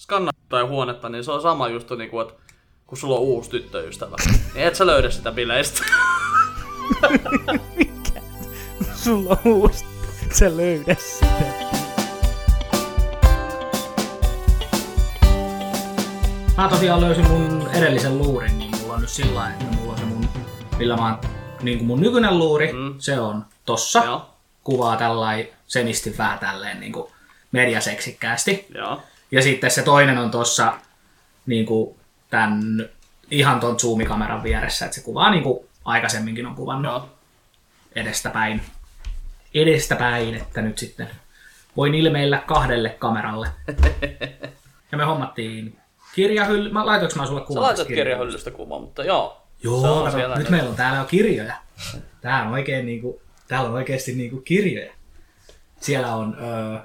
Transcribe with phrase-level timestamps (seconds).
[0.00, 2.42] skannaa tai huonetta, niin se on sama just niin kuin, että
[2.86, 4.16] kun sulla on uusi tyttöystävä,
[4.54, 5.82] niin et sä löydä sitä bileistä.
[7.76, 8.22] Mikä?
[8.94, 9.84] Sulla on uusi.
[10.32, 11.26] Sä löydä sitä.
[16.56, 19.98] Mä tosiaan löysin mun edellisen luurin, niin mulla on nyt sillä lailla, että mulla on
[19.98, 20.28] se mun,
[20.78, 21.18] millä mä oon,
[21.62, 22.94] niin kuin mun nykyinen luuri, mm.
[22.98, 24.04] se on tossa.
[24.04, 24.26] Joo.
[24.64, 27.12] Kuvaa tällainen senisti vähän tälleen niin kuin
[27.52, 28.66] mediaseksikkäästi.
[28.74, 29.02] Joo.
[29.30, 30.72] Ja sitten se toinen on tossa
[31.46, 31.96] niin kuin
[32.30, 32.88] tämän
[33.30, 37.08] ihan ton zoomikameran vieressä, että se kuvaa niin kuin aikaisemminkin on kuvannut Joo.
[37.94, 38.62] edestäpäin.
[39.54, 41.08] Edestäpäin, että nyt sitten
[41.76, 43.48] voin ilmeillä kahdelle kameralle.
[44.92, 45.78] Ja me hommattiin
[46.14, 46.72] kirjahylly.
[46.72, 47.62] Mä laitoinko mä sulle Sä kuvan?
[47.62, 48.50] laitat tästä kirjahyllystä?
[48.50, 49.42] kuvan, mutta joo.
[49.62, 51.54] Joo, on kato, nyt meillä on täällä jo kirjoja.
[52.20, 54.92] Tää on oikein niinku, täällä on oikeasti niinku kirjoja.
[55.80, 56.80] Siellä on ö,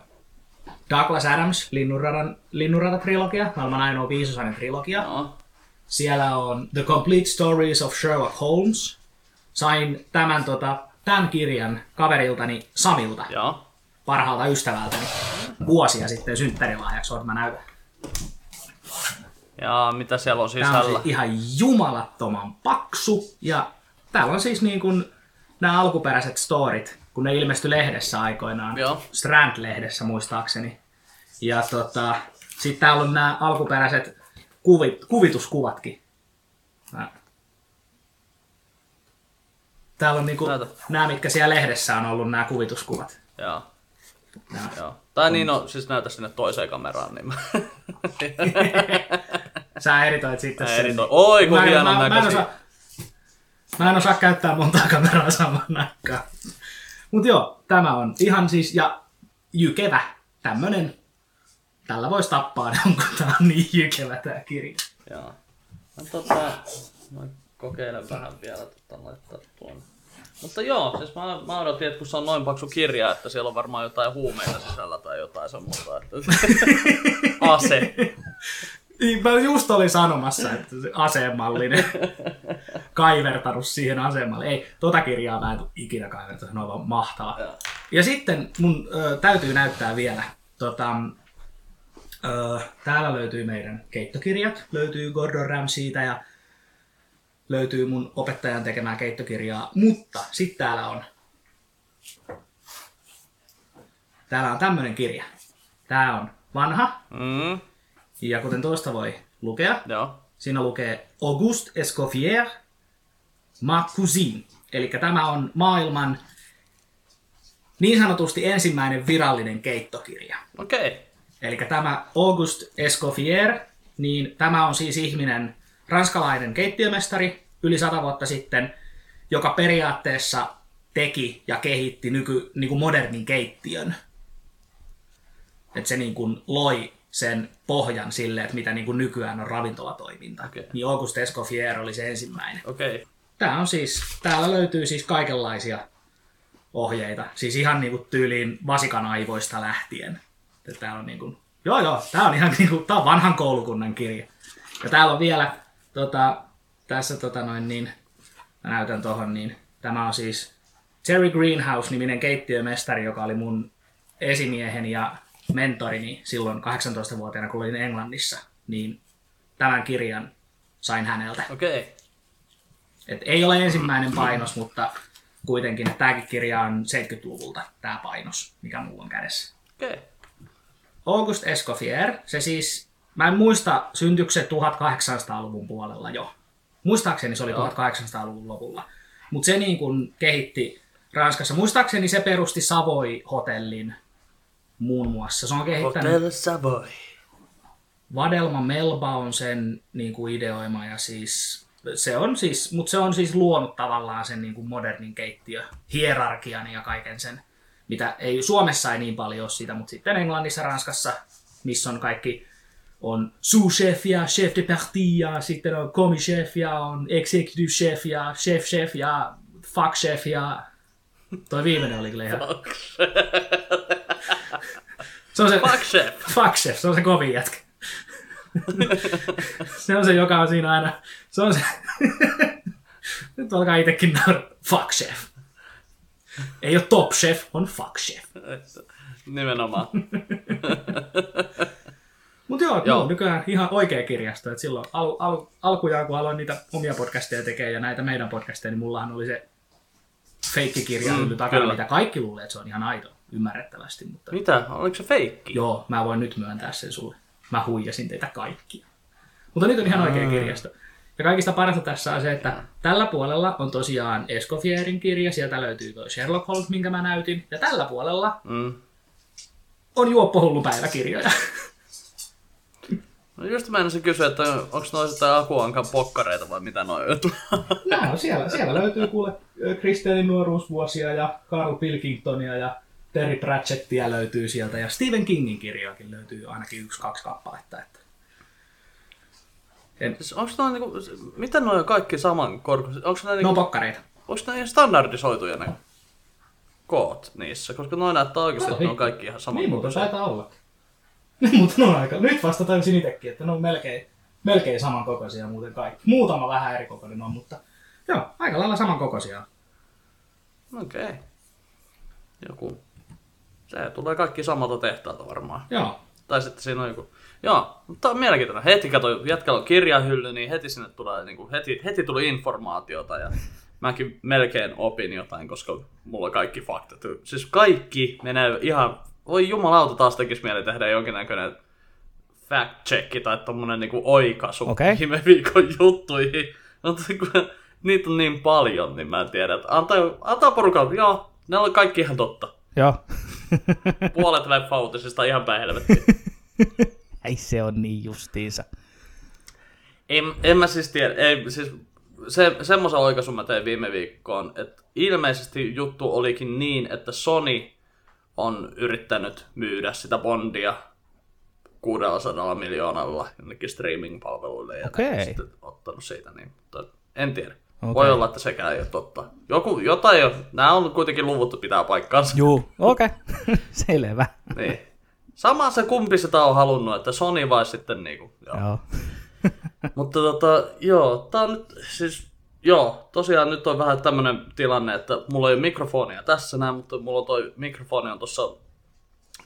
[0.90, 5.04] Douglas Adams, Linnunradan, Linnunrata-trilogia, maailman ainoa viisosainen trilogia.
[5.04, 5.38] Joo.
[5.88, 8.98] Siellä on The Complete Stories of Sherlock Holmes.
[9.54, 13.68] Sain tämän, tota, tämän kirjan kaveriltani Samilta, Joo.
[14.06, 15.06] parhaalta ystävältäni,
[15.66, 17.14] vuosia sitten synttärilahjaksi.
[17.14, 17.64] Oot mä näytän.
[19.62, 21.00] Ja mitä siellä on Tämä on sisällä?
[21.00, 23.36] siis ihan jumalattoman paksu.
[23.42, 23.72] Ja
[24.12, 25.06] täällä on siis niin kuin
[25.60, 28.78] nämä alkuperäiset storit, kun ne ilmestyi lehdessä aikoinaan.
[28.78, 29.04] Joo.
[29.12, 30.80] Strand-lehdessä muistaakseni.
[31.42, 32.16] Ja tota,
[32.60, 34.18] sitten täällä on nämä alkuperäiset
[34.64, 36.02] kuvit, kuvituskuvatkin.
[39.98, 40.66] Täällä on niinku Näytä.
[40.90, 43.20] nämä, mitkä siellä lehdessä on ollut, nämä kuvituskuvat.
[43.38, 43.64] Joo.
[44.54, 44.70] Nää.
[44.78, 44.96] Joo.
[45.14, 47.34] Tai niin, no, siis näytä sinne toiseen kameraan, niin mä...
[49.80, 50.80] Sä editoit sitten sen.
[50.80, 51.08] editoin.
[51.12, 52.50] Oi, kun mä, en- hienon mä, mä, en osaa,
[53.80, 56.24] mä en osaa käyttää montaa kameraa saman aikaan.
[57.12, 59.04] Mut joo, tämä on ihan siis, ja
[59.54, 60.02] jykevä,
[60.42, 60.96] tämmönen,
[61.88, 64.76] tällä voisi tappaa jonkun, tää on niin jykevä tää kirja.
[65.10, 65.34] Joo.
[65.98, 66.52] Mä, tota,
[67.12, 67.22] mä
[67.58, 69.84] kokeilen vähän vielä tota, laittaa tuon.
[70.42, 73.48] Mutta joo, siis mä, mä odotin, että kun se on noin paksu kirja, että siellä
[73.48, 75.98] on varmaan jotain huumeita sisällä tai jotain semmoista.
[75.98, 76.18] Että...
[77.54, 77.96] Ase.
[79.00, 81.86] Niin, Mä just olin sanomassa, että se asemallinen
[82.94, 84.46] kaivertanut siihen asemalle.
[84.48, 87.36] Ei, tota kirjaa mä en tuu ikinä kaivertanut, se on aivan mahtava.
[87.40, 87.58] Joo.
[87.92, 90.24] Ja sitten mun ö, täytyy näyttää vielä,
[90.58, 90.96] tota,
[92.26, 96.24] ö, täällä löytyy meidän keittokirjat, löytyy Gordon Ramsayta ja
[97.50, 101.04] löytyy mun opettajan tekemää keittokirjaa, mutta sitten täällä on,
[104.30, 105.24] täällä on tämmönen kirja.
[105.88, 107.60] Tää on vanha, Mm,
[108.22, 110.20] ja kuten tuosta voi lukea, joo.
[110.38, 112.50] siinä lukee Auguste Escoffier,
[113.62, 114.44] Ma Cousine.
[114.74, 116.20] Eli tämä on maailman
[117.80, 120.38] niin sanotusti ensimmäinen virallinen keittokirja.
[120.58, 120.88] Okei.
[120.88, 121.00] Okay.
[121.42, 123.60] Eli tämä Auguste Escoffier,
[123.98, 125.56] niin tämä on siis ihminen,
[125.90, 128.74] ranskalainen keittiömestari yli sata vuotta sitten,
[129.32, 130.48] joka periaatteessa
[130.94, 133.96] teki ja kehitti nyky, niin kuin modernin keittiön.
[135.76, 140.44] Että se niin kuin loi sen pohjan sille, että mitä niin kuin nykyään on ravintolatoiminta.
[140.44, 140.68] Okei.
[140.74, 142.62] Niin Auguste Escoffier oli se ensimmäinen.
[142.66, 143.00] Okay.
[143.38, 145.80] Tää on siis, täällä löytyy siis kaikenlaisia
[146.74, 147.26] ohjeita.
[147.36, 150.20] Siis ihan niinku tyyliin vasikan aivoista lähtien.
[150.80, 154.26] Täällä on niinku, joo joo, tää on ihan niinku, tää on vanhan koulukunnan kirja.
[154.84, 155.56] Ja täällä on vielä,
[155.94, 156.42] tota,
[156.88, 157.90] tässä tota noin niin,
[158.64, 160.54] mä näytän tohon niin, tämä on siis
[161.06, 163.72] Terry Greenhouse-niminen keittiömestari, joka oli mun
[164.22, 165.16] esimieheni ja
[165.54, 168.46] mentorini silloin 18-vuotiaana, kun olin Englannissa.
[168.68, 169.02] Niin
[169.58, 170.32] tämän kirjan
[170.82, 171.44] sain häneltä.
[171.50, 171.80] Okei.
[171.80, 171.92] Okay.
[173.08, 174.92] Et ei ole ensimmäinen painos, mutta
[175.46, 179.56] kuitenkin tämäkin kirja on 70-luvulta, tämä painos, mikä mulla on kädessä.
[179.76, 179.90] Okei.
[179.90, 180.04] Okay.
[181.06, 186.36] Auguste Escoffier, se siis, mä en muista, syntyykö se 1800-luvun puolella jo.
[186.84, 187.68] Muistaakseni se oli Joo.
[187.68, 188.90] 1800-luvun lopulla.
[189.32, 190.82] Mutta se niin kun kehitti
[191.14, 193.94] Ranskassa, muistaakseni se perusti Savoy-hotellin
[194.80, 195.48] muun muassa.
[195.48, 196.88] Se on kehittänyt Hotel Savoy.
[198.16, 201.66] Vadelma Melba on sen niin kuin ideoima ja siis
[201.96, 205.64] se on siis, mutta se on siis luonut tavallaan sen niin kuin modernin keittiö,
[205.94, 207.42] hierarkian ja kaiken sen,
[207.88, 211.14] mitä ei Suomessa ei niin paljon ole sitä, mutta sitten Englannissa, Ranskassa,
[211.64, 212.48] missä on kaikki
[213.02, 218.34] on sous-chef ja chef de partie ja sitten on commis-chef ja on executive chef ja
[218.34, 219.34] chef-chef ja
[219.66, 220.64] fuck-chef ja
[221.50, 222.40] toi viimeinen oli kyllä ihan...
[225.36, 226.20] Se on se, Fuck chef.
[226.34, 227.58] Fuck chef, se on se kovin jätkä.
[229.78, 231.02] se on se, joka on siinä aina.
[231.30, 231.62] Se on se.
[233.38, 234.50] Nyt alkaa itsekin nauraa.
[234.66, 235.26] Fuck chef.
[236.62, 238.24] Ei ole top chef, on fuck chef.
[239.26, 239.88] Nimenomaan.
[242.48, 242.86] Mutta joo, Joo.
[242.86, 243.08] joo.
[243.08, 244.52] nykyään ihan oikea kirjasto.
[244.52, 248.72] Et silloin al, al, alkujaan, kun aloin niitä omia podcasteja tekemään ja näitä meidän podcasteja,
[248.72, 249.48] niin mullahan oli se
[250.54, 251.74] feikkikirja mm, takana, kyllä.
[251.74, 254.06] mitä kaikki luulee, että se on ihan aito, ymmärrettävästi.
[254.06, 254.66] Mutta Mitä?
[254.70, 255.54] Oliko se feikki?
[255.54, 257.16] joo, mä voin nyt myöntää sen sulle.
[257.52, 258.86] Mä huijasin teitä kaikkia.
[259.54, 260.70] Mutta nyt on ihan oikea kirjasto.
[261.18, 265.94] Ja kaikista parasta tässä on se, että tällä puolella on tosiaan Escoffierin kirja, sieltä löytyy
[265.94, 267.48] toi Sherlock Holmes, minkä mä näytin.
[267.52, 268.74] Ja tällä puolella Mm.
[269.96, 271.32] on Juoppohullu päiväkirjoja.
[273.38, 277.20] No just meinasin kysyä, että onko noin sitä Akuankan pokkareita vai mitä noin on.
[278.12, 279.32] No, siellä, siellä löytyy kuule
[279.82, 282.76] Kristelin nuoruusvuosia ja Carl Pilkingtonia ja
[283.16, 287.82] Terry Pratchettia löytyy sieltä ja Stephen Kingin kirjoakin löytyy ainakin yksi, kaksi kappaletta.
[287.82, 288.00] Että.
[290.00, 290.92] En, Siis onko noin niinku,
[291.38, 293.06] miten noin on kaikki saman korkuiset?
[293.06, 294.00] Onko ne, no niinku, pokkareita.
[294.28, 295.66] onko ne ihan standardisoituja ne
[296.88, 297.74] koot niissä?
[297.74, 300.50] Koska noin näyttää oikeasti, että ne on kaikki ihan saman Niin muuten taitaa olla.
[301.40, 302.20] Niin mutta ne on aika.
[302.20, 304.08] Nyt vasta tajusin itsekin, että ne on melkein,
[304.44, 306.02] melkein samankokoisia muuten kaikki.
[306.06, 307.60] Muutama vähän eri kokoinen on, mutta
[308.08, 309.44] joo, aika lailla samankokoisia.
[310.82, 311.04] Okei.
[311.04, 311.16] Okay.
[312.50, 312.85] Joku.
[313.84, 315.62] Se tulee kaikki samalta tehtaalta varmaan.
[315.70, 317.10] Joo, Tai sitten siinä on joku...
[317.44, 318.64] Joo, mutta on mielenkiintoinen.
[318.64, 323.18] Heti kato, jätkällä on kirjahylly, niin heti sinne tulee, niin kuin, heti, heti tuli informaatiota
[323.18, 323.32] ja
[323.80, 327.00] mäkin melkein opin jotain, koska mulla on kaikki faktat.
[327.24, 329.00] Siis kaikki menee ihan...
[329.28, 331.58] Voi jumalauta taas tekisi mieli tehdä jonkinnäköinen
[332.50, 334.96] fact check tai tommonen niinku oikaisu Okei.
[335.00, 336.46] viime viikon juttuihin.
[336.84, 337.50] Mutta kun
[337.84, 339.54] niitä on niin paljon, niin mä en tiedä.
[339.54, 342.48] Että antaa, antaa porukalle, joo, ne on kaikki ihan totta.
[342.76, 342.94] Joo.
[344.14, 346.04] Puolet leffa-uutisista ihan päin helvettiin.
[347.26, 348.64] Ei se on niin justiinsa.
[350.10, 351.72] En, en mä siis tiedä, ei, siis
[352.28, 357.70] se, semmoisen oikaisun mä tein viime viikkoon, että ilmeisesti juttu olikin niin, että Sony
[358.38, 360.74] on yrittänyt myydä sitä Bondia
[361.82, 366.84] 600 miljoonalla jonnekin streaming-palveluille ja näin sitten ottanut siitä, niin, mutta
[367.16, 367.56] en tiedä.
[367.90, 367.94] Okei.
[367.94, 369.24] Voi olla, että sekään ei ole totta.
[369.50, 372.38] Joku, jotain jo, nämä on kuitenkin luvut pitää paikkaansa.
[372.38, 373.10] Juu, okei.
[373.42, 373.56] Okay.
[373.72, 374.26] Selvä.
[374.56, 374.80] Niin.
[375.36, 378.58] Sama se kumpi sitä on halunnut, että Sony vai sitten niinku, joo.
[378.60, 378.80] Joo.
[379.96, 382.28] Mutta tota, joo, tää on nyt, siis,
[382.64, 386.98] joo, tosiaan nyt on vähän tämmönen tilanne, että mulla ei ole mikrofonia tässä näin, mutta
[386.98, 388.42] mulla on toi mikrofoni on tuossa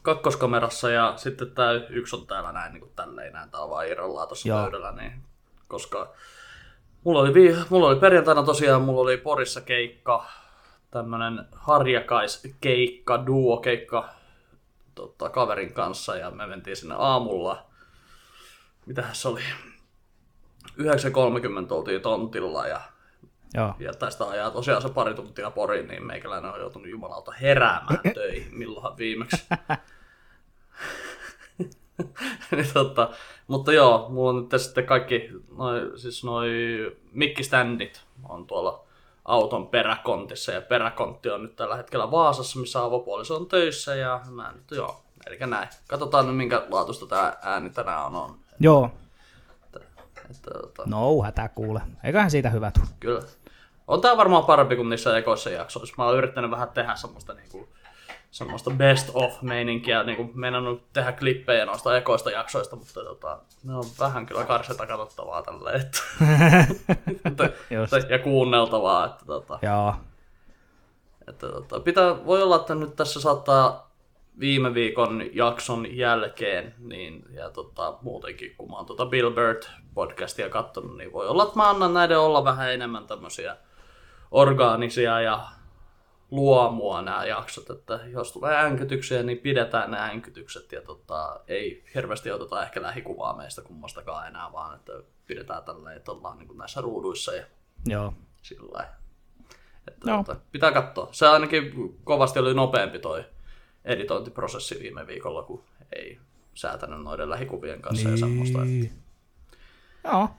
[0.01, 3.87] kakkoskamerassa ja sitten tää yksi on täällä näin niin kuin tälleen näin, tää on vaan
[3.87, 4.63] irrallaan tuossa Joo.
[4.63, 5.23] pöydällä, niin,
[5.67, 6.13] koska
[7.03, 10.25] mulla oli, vi- mulla oli perjantaina tosiaan, mulla oli Porissa keikka,
[10.91, 14.09] tämmönen harjakaiskeikka, duo-keikka
[14.95, 17.65] tota, kaverin kanssa ja me mentiin sinne aamulla,
[18.85, 19.41] mitähän se oli,
[20.81, 20.85] 9.30
[21.69, 22.81] oltiin tontilla ja,
[23.53, 23.73] Joo.
[23.79, 28.57] ja tästä ajaa tosiaan se pari tuntia Poriin, niin meikäläinen on joutunut jumalauta heräämään töihin,
[28.57, 29.47] milloinhan viimeksi.
[32.51, 33.09] niin, tota,
[33.47, 36.49] mutta joo, mulla on nyt sitten kaikki, noi, siis noi
[37.11, 38.83] mikkiständit on tuolla
[39.25, 44.51] auton peräkontissa ja peräkontti on nyt tällä hetkellä Vaasassa, missä avopuoliso on töissä ja mä
[44.51, 45.69] nyt joo, eli näin.
[45.87, 48.15] Katsotaan nyt minkä laatusta tää ääni tänään on.
[48.15, 48.35] on.
[48.59, 48.91] Joo.
[50.29, 51.81] Että, tota, No, hätä kuule.
[52.03, 52.87] Eiköhän siitä hyvä tule.
[52.99, 53.21] Kyllä.
[53.87, 55.95] On tää varmaan parempi kuin niissä ekoissa jaksoissa.
[55.97, 57.69] Mä oon yrittänyt vähän tehdä semmoista niinku,
[58.31, 63.83] semmoista best of meininkiä, niinku meinannut tehdä klippejä noista ekoista jaksoista, mutta tota, ne on
[63.99, 67.49] vähän kyllä karseta katsottavaa tälleen, että,
[68.09, 69.95] ja kuunneltavaa, että, tota, Joo.
[71.27, 73.89] että tota, pitää, voi olla, että nyt tässä saattaa
[74.39, 80.49] viime viikon jakson jälkeen, niin, ja tota, muutenkin kun mä oon tota Bill Bird podcastia
[80.49, 83.57] katsonut, niin voi olla, että mä annan näiden olla vähän enemmän tämmöisiä
[84.31, 85.47] orgaanisia ja
[86.31, 92.31] luomua nämä jaksot, että jos tulee änkytyksiä, niin pidetään nämä änkytykset ja tota, ei hirveästi
[92.31, 94.93] oteta ehkä lähikuvaa meistä kummastakaan enää, vaan että
[95.27, 97.45] pidetään tälleen, että ollaan niin näissä ruuduissa ja
[97.85, 98.13] Joo.
[98.41, 98.87] sillä.
[99.87, 100.23] Että, Joo.
[100.23, 101.09] tota, pitää katsoa.
[101.11, 103.25] Se ainakin kovasti oli nopeampi toi
[103.85, 105.63] editointiprosessi viime viikolla, kun
[105.95, 106.19] ei
[106.53, 108.65] säätänyt noiden lähikuvien kanssa ja semmoista.
[108.65, 109.03] Niin.
[110.03, 110.29] Joo.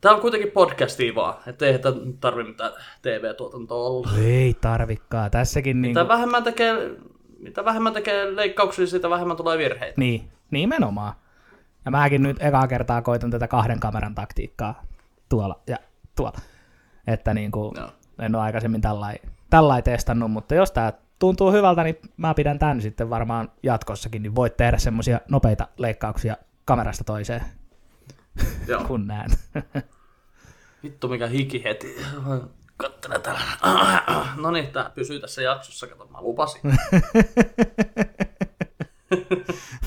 [0.00, 1.78] Tää on kuitenkin podcastia vaan, että ei
[2.20, 4.10] tarvi mitään TV-tuotantoa olla.
[4.24, 5.30] Ei tarvikkaa.
[5.30, 6.90] Tässäkin niin Mitä vähemmän tekee,
[7.38, 9.94] mitä vähemmän tekee leikkauksia, sitä vähemmän tulee virheitä.
[10.00, 11.12] Niin, nimenomaan.
[11.84, 14.82] Ja mäkin nyt ekaa kertaa koitan tätä kahden kameran taktiikkaa
[15.28, 15.76] tuolla ja
[16.16, 16.38] tuolla.
[17.06, 17.90] Että niin kuin, Joo.
[18.18, 22.80] en ole aikaisemmin tällainen tällai testannut, mutta jos tämä tuntuu hyvältä, niin mä pidän tämän
[22.80, 27.42] sitten varmaan jatkossakin, niin voit tehdä semmoisia nopeita leikkauksia kamerasta toiseen,
[28.66, 28.84] Joo.
[28.88, 29.30] kun näen.
[30.82, 31.96] Vittu mikä hiki heti.
[32.76, 33.40] Kattele täällä.
[34.42, 36.60] No niin, tää pysyy tässä jaksossa, kato mä lupasin.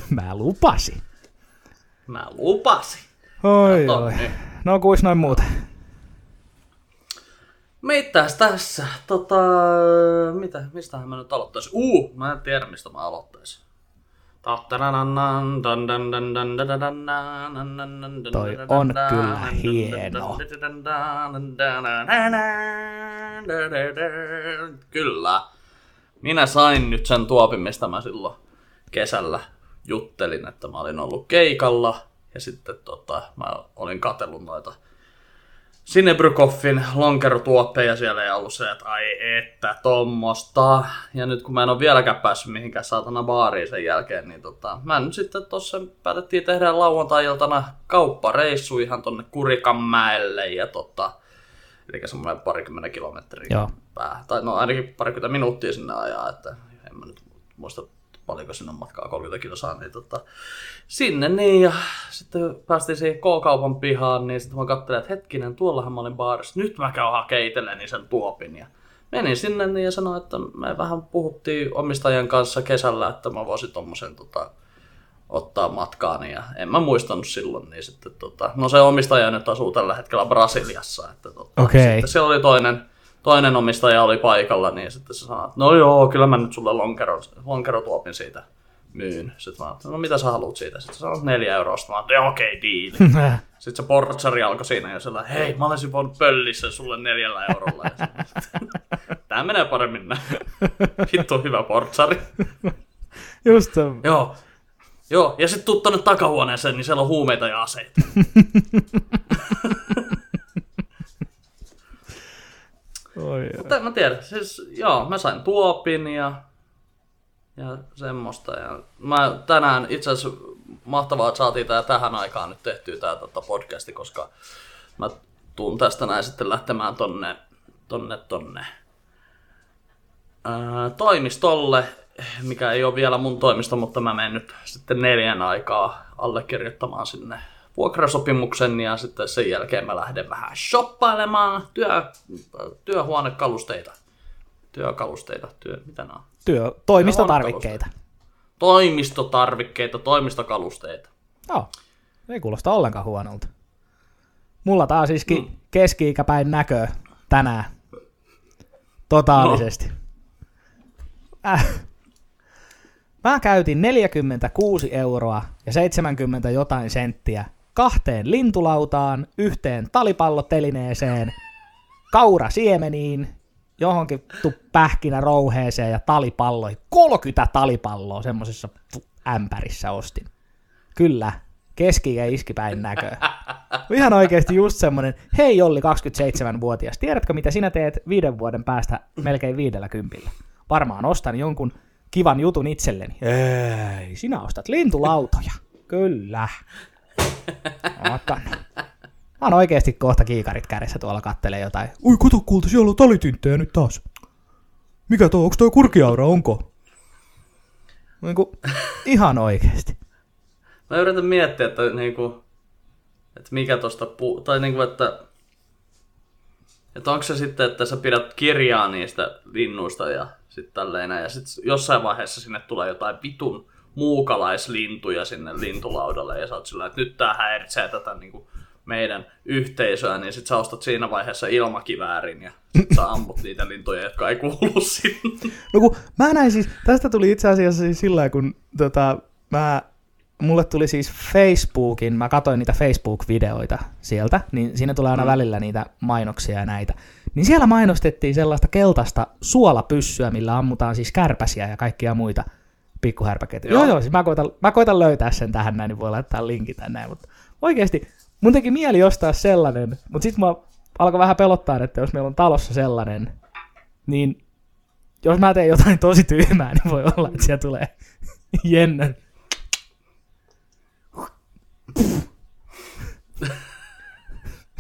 [0.10, 1.02] mä lupasin.
[2.08, 3.02] Mä lupasin.
[3.44, 4.14] Oi, Kato oi.
[4.14, 4.32] nyt.
[4.66, 5.46] No kuis noin muuten?
[7.82, 8.88] Mitäs tässä?
[9.08, 9.36] Tota,
[10.40, 11.72] mitä, mistähän mä nyt aloittaisin?
[11.76, 13.64] Uu, mä en tiedä mistä mä aloittaisin.
[18.32, 20.38] Toi on kyllä hieno.
[24.90, 25.42] Kyllä.
[26.22, 28.36] Minä sain nyt sen tuopin, mistä mä silloin
[28.92, 29.40] kesällä
[29.88, 31.96] juttelin, että mä olin ollut keikalla
[32.34, 33.46] ja sitten tota, mä
[33.76, 34.74] olin katsellut noita
[35.86, 40.86] Sinebrykoffin lonkerotuoppeja siellä ei ollut se, että ai että tommosta.
[41.14, 44.80] Ja nyt kun mä en ole vieläkään päässyt mihinkään saatana baariin sen jälkeen, niin tota,
[44.84, 51.12] mä nyt sitten tossa päätettiin tehdä lauantai-iltana kauppareissu ihan tonne Kurikanmäelle ja tota,
[51.94, 53.70] eli semmoinen parikymmentä kilometriä Joo.
[53.96, 54.26] päähän.
[54.28, 56.56] Tai no ainakin parikymmentä minuuttia sinne ajaa, että
[56.92, 57.22] en mä nyt
[57.58, 57.82] muista
[58.26, 60.20] paljonko sinne on matkaa 30 kilsaa, niin tota,
[60.88, 61.72] sinne niin ja
[62.10, 66.60] sitten päästiin siihen K-kaupan pihaan, niin sitten mä katselin, että hetkinen, tuollahan mä olin baarissa,
[66.60, 68.68] nyt mä käyn hakemaan itselleni sen tuopin ja
[69.12, 73.72] menin sinne niin ja sanoin, että me vähän puhuttiin omistajan kanssa kesällä, että mä voisin
[73.72, 74.52] tommosen tota,
[75.30, 79.72] ottaa matkaani ja en mä muistanut silloin, niin sitten tota, no se omistaja nyt asuu
[79.72, 81.82] tällä hetkellä Brasiliassa, että tota, Okei.
[81.82, 82.86] sitten siellä oli toinen,
[83.24, 86.74] toinen omistaja oli paikalla, niin sitten se sanoi, että no joo, kyllä mä nyt sulle
[86.74, 88.44] lonkero, lonkerotuopin siitä
[88.94, 89.34] myyn.
[89.38, 90.80] Sitten mä ajattelin, no mitä sä haluat siitä?
[90.80, 91.78] Sitten sanoit neljä euroa.
[91.78, 92.98] Sitten mä ajattelin, okei, diili.
[93.60, 97.46] Sitten se portsari alkoi siinä ja sillä hei, mä olisin voinut pölliä sen sulle neljällä
[97.46, 97.84] eurolla.
[99.28, 100.22] Tää menee paremmin näin.
[101.14, 102.22] Vittu hyvä portsari.
[103.46, 103.82] Just se.
[104.04, 104.36] Joo.
[105.10, 108.02] Joo, ja sitten tuu tonne takahuoneeseen, niin siellä on huumeita ja aseita.
[113.18, 113.50] Oi.
[113.58, 116.34] Mutta mä tiedä, siis joo, mä sain tuopin ja,
[117.58, 118.60] ja semmoista.
[118.60, 120.38] Ja mä tänään itse asiassa
[120.86, 124.30] mahtavaa, että saatiin tää tähän aikaan nyt tehtyä tää tota podcasti, koska
[124.98, 125.10] mä
[125.56, 127.36] tuun tästä näin sitten lähtemään tonne,
[127.88, 128.66] tonne, tonne
[130.46, 131.84] ää, toimistolle,
[132.42, 137.40] mikä ei ole vielä mun toimisto, mutta mä menen nyt sitten neljän aikaa allekirjoittamaan sinne
[137.78, 142.04] vuokrasopimuksen ja sitten sen jälkeen mä lähden vähän shoppailemaan työ,
[142.86, 143.92] työhuonekalusteita.
[144.72, 146.24] Työkalusteita, työ, mitä nämä on?
[146.46, 147.86] Työ, toimistotarvikkeita.
[148.60, 151.10] Toimistotarvikkeita, toimistokalusteita.
[151.50, 151.70] Joo,
[152.30, 153.48] ei kuulosta ollenkaan huonolta.
[154.64, 155.52] Mulla taas iskin mm.
[155.72, 156.88] keski-ikäpäin näkö
[157.30, 157.66] tänään.
[159.10, 159.88] Totaalisesti.
[159.88, 159.94] No.
[161.46, 161.84] Äh.
[163.24, 171.34] Mä käytin 46 euroa ja 70 jotain senttiä kahteen lintulautaan, yhteen talipallotelineeseen,
[172.12, 173.28] kaurasiemeniin,
[173.80, 176.78] johonkin tu pähkinä rouheeseen ja talipalloihin.
[176.90, 178.70] 30 talipalloa semmosessa
[179.28, 180.26] ämpärissä ostin.
[180.96, 181.32] Kyllä,
[181.76, 183.12] keski- ja iskipäin näkö.
[183.92, 189.58] Ihan oikeasti just semmonen, hei Olli 27-vuotias, tiedätkö mitä sinä teet viiden vuoden päästä melkein
[189.58, 190.30] viidellä kympillä?
[190.70, 191.72] Varmaan ostan jonkun
[192.12, 193.18] kivan jutun itselleni.
[193.22, 195.52] Ei, sinä ostat lintulautoja.
[195.88, 196.48] Kyllä.
[198.16, 198.42] Otan.
[199.42, 201.90] Mä oon oikeesti kohta kiikarit kädessä tuolla kattelee jotain.
[202.06, 204.02] Ui, kato kuulta, siellä on talitinttejä nyt taas.
[205.10, 206.72] Mikä tuo, onko toi kurkiaura, onko?
[208.22, 208.50] Niin kuin,
[209.06, 209.98] ihan oikeesti.
[210.90, 212.44] Mä yritän miettiä, että, niinku,
[213.38, 214.42] että mikä tosta puu...
[214.42, 215.20] Tai niinku, että,
[216.96, 221.64] että onko se sitten, että sä pidät kirjaa niistä linnuista ja sitten tälleen ja sitten
[221.68, 227.18] jossain vaiheessa sinne tulee jotain vitun muukalaislintuja sinne lintulaudalle ja sä oot sillä, että nyt
[227.18, 228.48] tää häiritsee tätä niinku
[228.86, 232.52] meidän yhteisöä, niin sit sä ostat siinä vaiheessa ilmakiväärin ja
[232.96, 235.54] sä ammut niitä lintuja, jotka ei kuulu sinne.
[235.74, 239.18] No kun mä näin siis, tästä tuli itse asiassa siis sillä kun tota,
[239.50, 239.82] mä,
[240.42, 245.30] mulle tuli siis Facebookin, mä katsoin niitä Facebook-videoita sieltä, niin siinä tulee aina mm.
[245.30, 246.94] välillä niitä mainoksia ja näitä.
[247.36, 252.44] Niin siellä mainostettiin sellaista keltaista suolapyssyä, millä ammutaan siis kärpäsiä ja kaikkia muita
[253.04, 253.68] pikkuhärpäkeitä.
[253.68, 256.76] Joo, joo, siis mä koitan, mä koitan löytää sen tähän näin, niin voi laittaa linkin
[256.76, 257.28] tänne, mutta
[257.62, 258.08] oikeasti
[258.42, 260.56] mun teki mieli ostaa sellainen, mutta sitten mä
[261.00, 263.34] alkoi vähän pelottaa, että jos meillä on talossa sellainen,
[264.08, 264.46] niin
[265.26, 267.96] jos mä teen jotain tosi tyhmää, niin voi olla, että siellä tulee
[268.64, 269.16] jennän.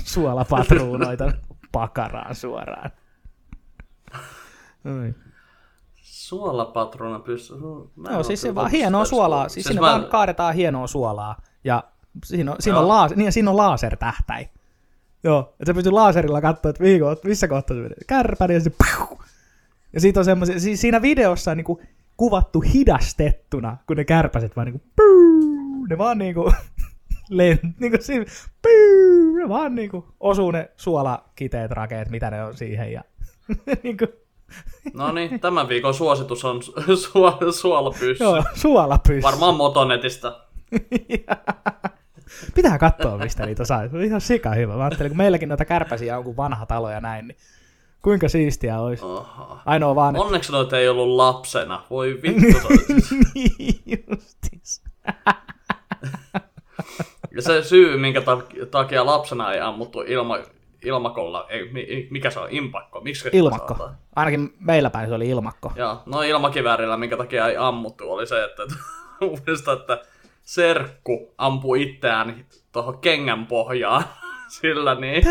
[0.04, 1.32] Suolapatruunoita
[1.72, 2.92] pakaraan suoraan.
[4.86, 5.23] Oi.
[6.24, 7.22] Suolapatruuna
[8.08, 9.50] Joo, oo siis se vaan hienoa suolaa.
[9.50, 11.42] Siis, Siis sinne mä- vaan kaadetaan hienoa suolaa.
[11.64, 11.84] Ja
[12.26, 14.50] siinä on, siinä on, laas, niin, ja siinä on lasertähtäin.
[15.24, 17.98] Joo, että sä pystyt laserilla katsoa, että mihin, missä kohtaa se menee.
[18.08, 19.20] Kärpäni ja se piu.
[19.94, 21.82] Ja siitä on semmoisia, siis siinä videossa on niinku
[22.18, 25.86] kuvattu hidastettuna, kun ne kärpäset vaan niinku piu.
[25.90, 26.52] Ne vaan niinku
[27.30, 28.26] lent, niinku siinä,
[28.62, 33.04] pyy, ne vaan niinku osuu ne suolakiteet rakeet, mitä ne on siihen ja
[33.84, 34.06] niinku,
[34.94, 38.24] No niin, tämän viikon suositus on su- su- suolapyssy.
[38.24, 39.22] joo, suolapyssy.
[39.22, 40.40] Varmaan Motonetista.
[42.56, 43.90] Pitää katsoa, mistä niitä sai.
[43.90, 44.76] Se on ihan sika hyvä.
[44.76, 47.38] Mä ajattelin, kun meilläkin noita kärpäsiä on kuin vanha talo ja näin, niin
[48.02, 49.04] kuinka siistiä olisi.
[49.66, 50.26] Ainoa vaan, että...
[50.26, 51.84] Onneksi noita ei ollut lapsena.
[51.90, 52.68] Voi vittu.
[52.68, 54.84] olisi- niin justis.
[57.36, 58.42] Ja se syy, minkä ta-
[58.72, 60.38] takia lapsena ei ammuttu ilma,
[60.84, 63.68] ilmakolla, ei, mi- mikä se on, impakko, miksi Ilmakko.
[63.74, 63.96] sanotaan?
[64.16, 65.72] Ainakin meillä päin se oli ilmakko.
[65.76, 68.64] Joo, no ilmakiväärillä, minkä takia ei ammuttu, oli se, että
[69.48, 70.02] muista, että
[70.42, 74.04] serkku ampui itseään tuohon kengän pohjaan
[74.62, 75.24] sillä niin.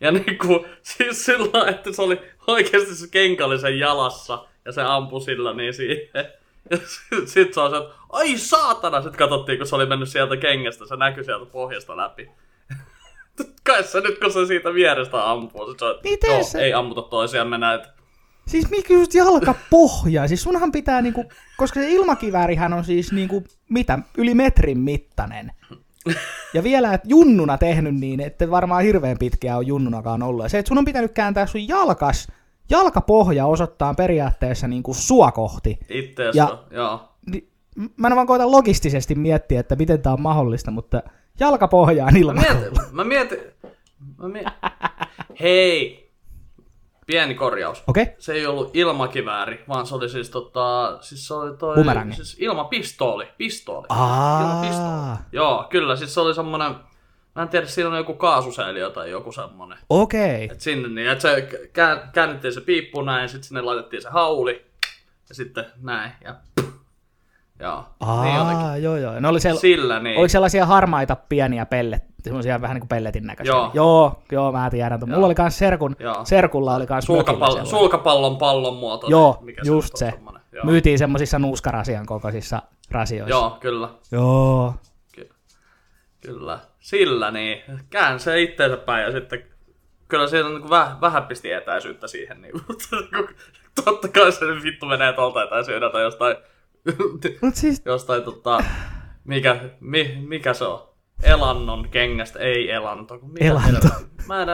[0.00, 4.72] Ja niin kuin, siis sillä, että se oli oikeasti se kenkä oli sen jalassa ja
[4.72, 6.08] se ampui sillä niin siihen.
[6.70, 10.08] Ja sit, sit se on se, että ai saatana, sit katsottiin, kun se oli mennyt
[10.08, 12.30] sieltä kengästä, se näkyi sieltä pohjasta läpi.
[13.64, 17.02] Kai se nyt, kun se siitä vierestä ampuu, sit että Miten joo, se- ei ammuta
[17.02, 17.88] toisiamme näitä.
[18.46, 20.28] Siis mikä just jalkapohja?
[20.28, 21.24] Siis sunhan pitää niinku,
[21.56, 25.52] koska se ilmakiväärihän on siis niinku, mitä, yli metrin mittainen.
[26.54, 30.42] Ja vielä, että junnuna tehnyt niin, että varmaan hirveän pitkiä on junnunakaan ollut.
[30.44, 32.28] Ja se, että sun on pitänyt kääntää sun jalkas,
[32.70, 35.78] jalkapohja osoittaa periaatteessa niinku sua kohti.
[35.88, 37.08] Itteessä, Ja- joo.
[37.26, 41.02] Niin, m- Mä en vaan koeta logistisesti miettiä, että miten tämä on mahdollista, mutta
[41.40, 42.54] jalkapohjaan Mä ilmakolla.
[42.54, 43.38] mietin, mä mietin,
[44.18, 44.52] mä mietin.
[45.40, 46.04] Hei,
[47.06, 47.82] pieni korjaus.
[47.86, 48.14] Okei, okay.
[48.18, 52.16] Se ei ollut ilmakivääri, vaan se oli siis tota, siis se oli toi, Bumerangi.
[52.16, 53.86] siis ilmapistooli, pistooli.
[53.88, 54.40] Aa.
[54.40, 55.18] Ilmapistooli.
[55.32, 56.74] Joo, kyllä, siis se oli semmonen,
[57.34, 59.78] mä en tiedä, siinä on joku kaasusäiliö tai joku semmonen.
[59.90, 60.48] okei.
[60.52, 64.64] Et sinne niin, että se kää- käännettiin se piippu näin, sitten sinne laitettiin se hauli,
[65.28, 66.34] ja sitten näin, ja
[67.60, 67.84] Joo,
[68.22, 68.66] niin jotenkin.
[68.66, 69.20] Aa, joo joo.
[69.20, 70.18] Ne oli sel- Sillä niin.
[70.18, 73.54] Oliko sellaisia harmaita pieniä pellet, semmoisia vähän niin kuin pelletin näköisiä?
[73.54, 73.70] Joo.
[73.74, 75.00] Joo, joo mä tiedän.
[75.00, 75.06] Joo.
[75.14, 76.24] Mulla oli kans serkun, Joo.
[76.24, 79.06] serkulla oli kans mökillä Sulkapallon, pallon muoto.
[79.10, 80.12] Joo, mikä just se.
[80.52, 80.64] Joo.
[80.64, 83.36] Myytiin semmoisissa nuuskarasian kokoisissa rasioissa.
[83.36, 83.88] Joo, kyllä.
[84.12, 84.74] Joo.
[85.12, 85.30] Ky-
[86.20, 86.58] kyllä.
[86.80, 87.62] Sillä niin.
[87.90, 89.42] Kään se itteensä päin ja sitten
[90.08, 92.42] kyllä siinä on niin vähän, vähän pisti etäisyyttä siihen.
[92.42, 92.86] Niin, mutta
[93.84, 96.36] totta kai se vittu menee tuolta etäisyydeltä tai jostain,
[97.42, 98.64] Mut siis, jostain tota,
[99.24, 100.88] mikä, mi, mikä se on?
[101.22, 103.18] Elannon kengästä, ei elanto.
[103.22, 103.88] Mitä Elanto.
[104.26, 104.48] Mä en,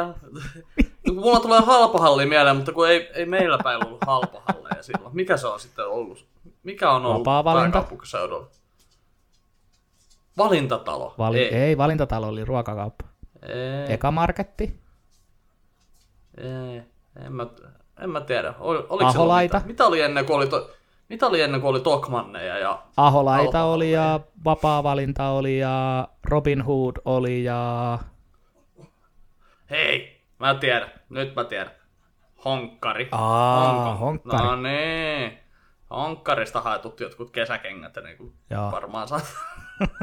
[1.07, 5.16] kun mulla tulee halpahalli mieleen, mutta kun ei, ei meillä päin ollut halpahalleja silloin.
[5.16, 6.27] Mikä se on sitten ollut?
[6.62, 7.73] Mikä on ollut Vapaa valinta.
[7.73, 8.49] pääkaupunkiseudulla?
[10.38, 11.14] Valintatalo.
[11.19, 11.55] vali- ei.
[11.55, 11.79] ei.
[11.79, 13.05] valintatalo oli ruokakauppa.
[13.43, 13.95] Ei.
[13.95, 14.81] Eka marketti.
[16.37, 16.83] Ei.
[17.27, 17.47] En mä,
[18.01, 18.55] en mä tiedä.
[18.61, 19.57] Ol, oliko Aholaita.
[19.57, 19.66] Mitä?
[19.66, 20.71] mitä oli ennen kuin oli, to,
[21.11, 26.62] mitä oli ennen kuin oli Tokmanneja ja Aholaita oli ja vapaa valinta oli ja Robin
[26.62, 27.99] Hood oli ja...
[29.70, 30.90] Hei, mä tiedän.
[31.09, 31.70] Nyt mä tiedän.
[32.44, 33.09] Honkkari.
[33.12, 34.44] Aa, honkkari.
[34.44, 35.38] No niin.
[35.90, 38.70] Honkkarista haetut jotkut kesäkengät ja niinku Joo.
[38.70, 39.20] varmaan saa.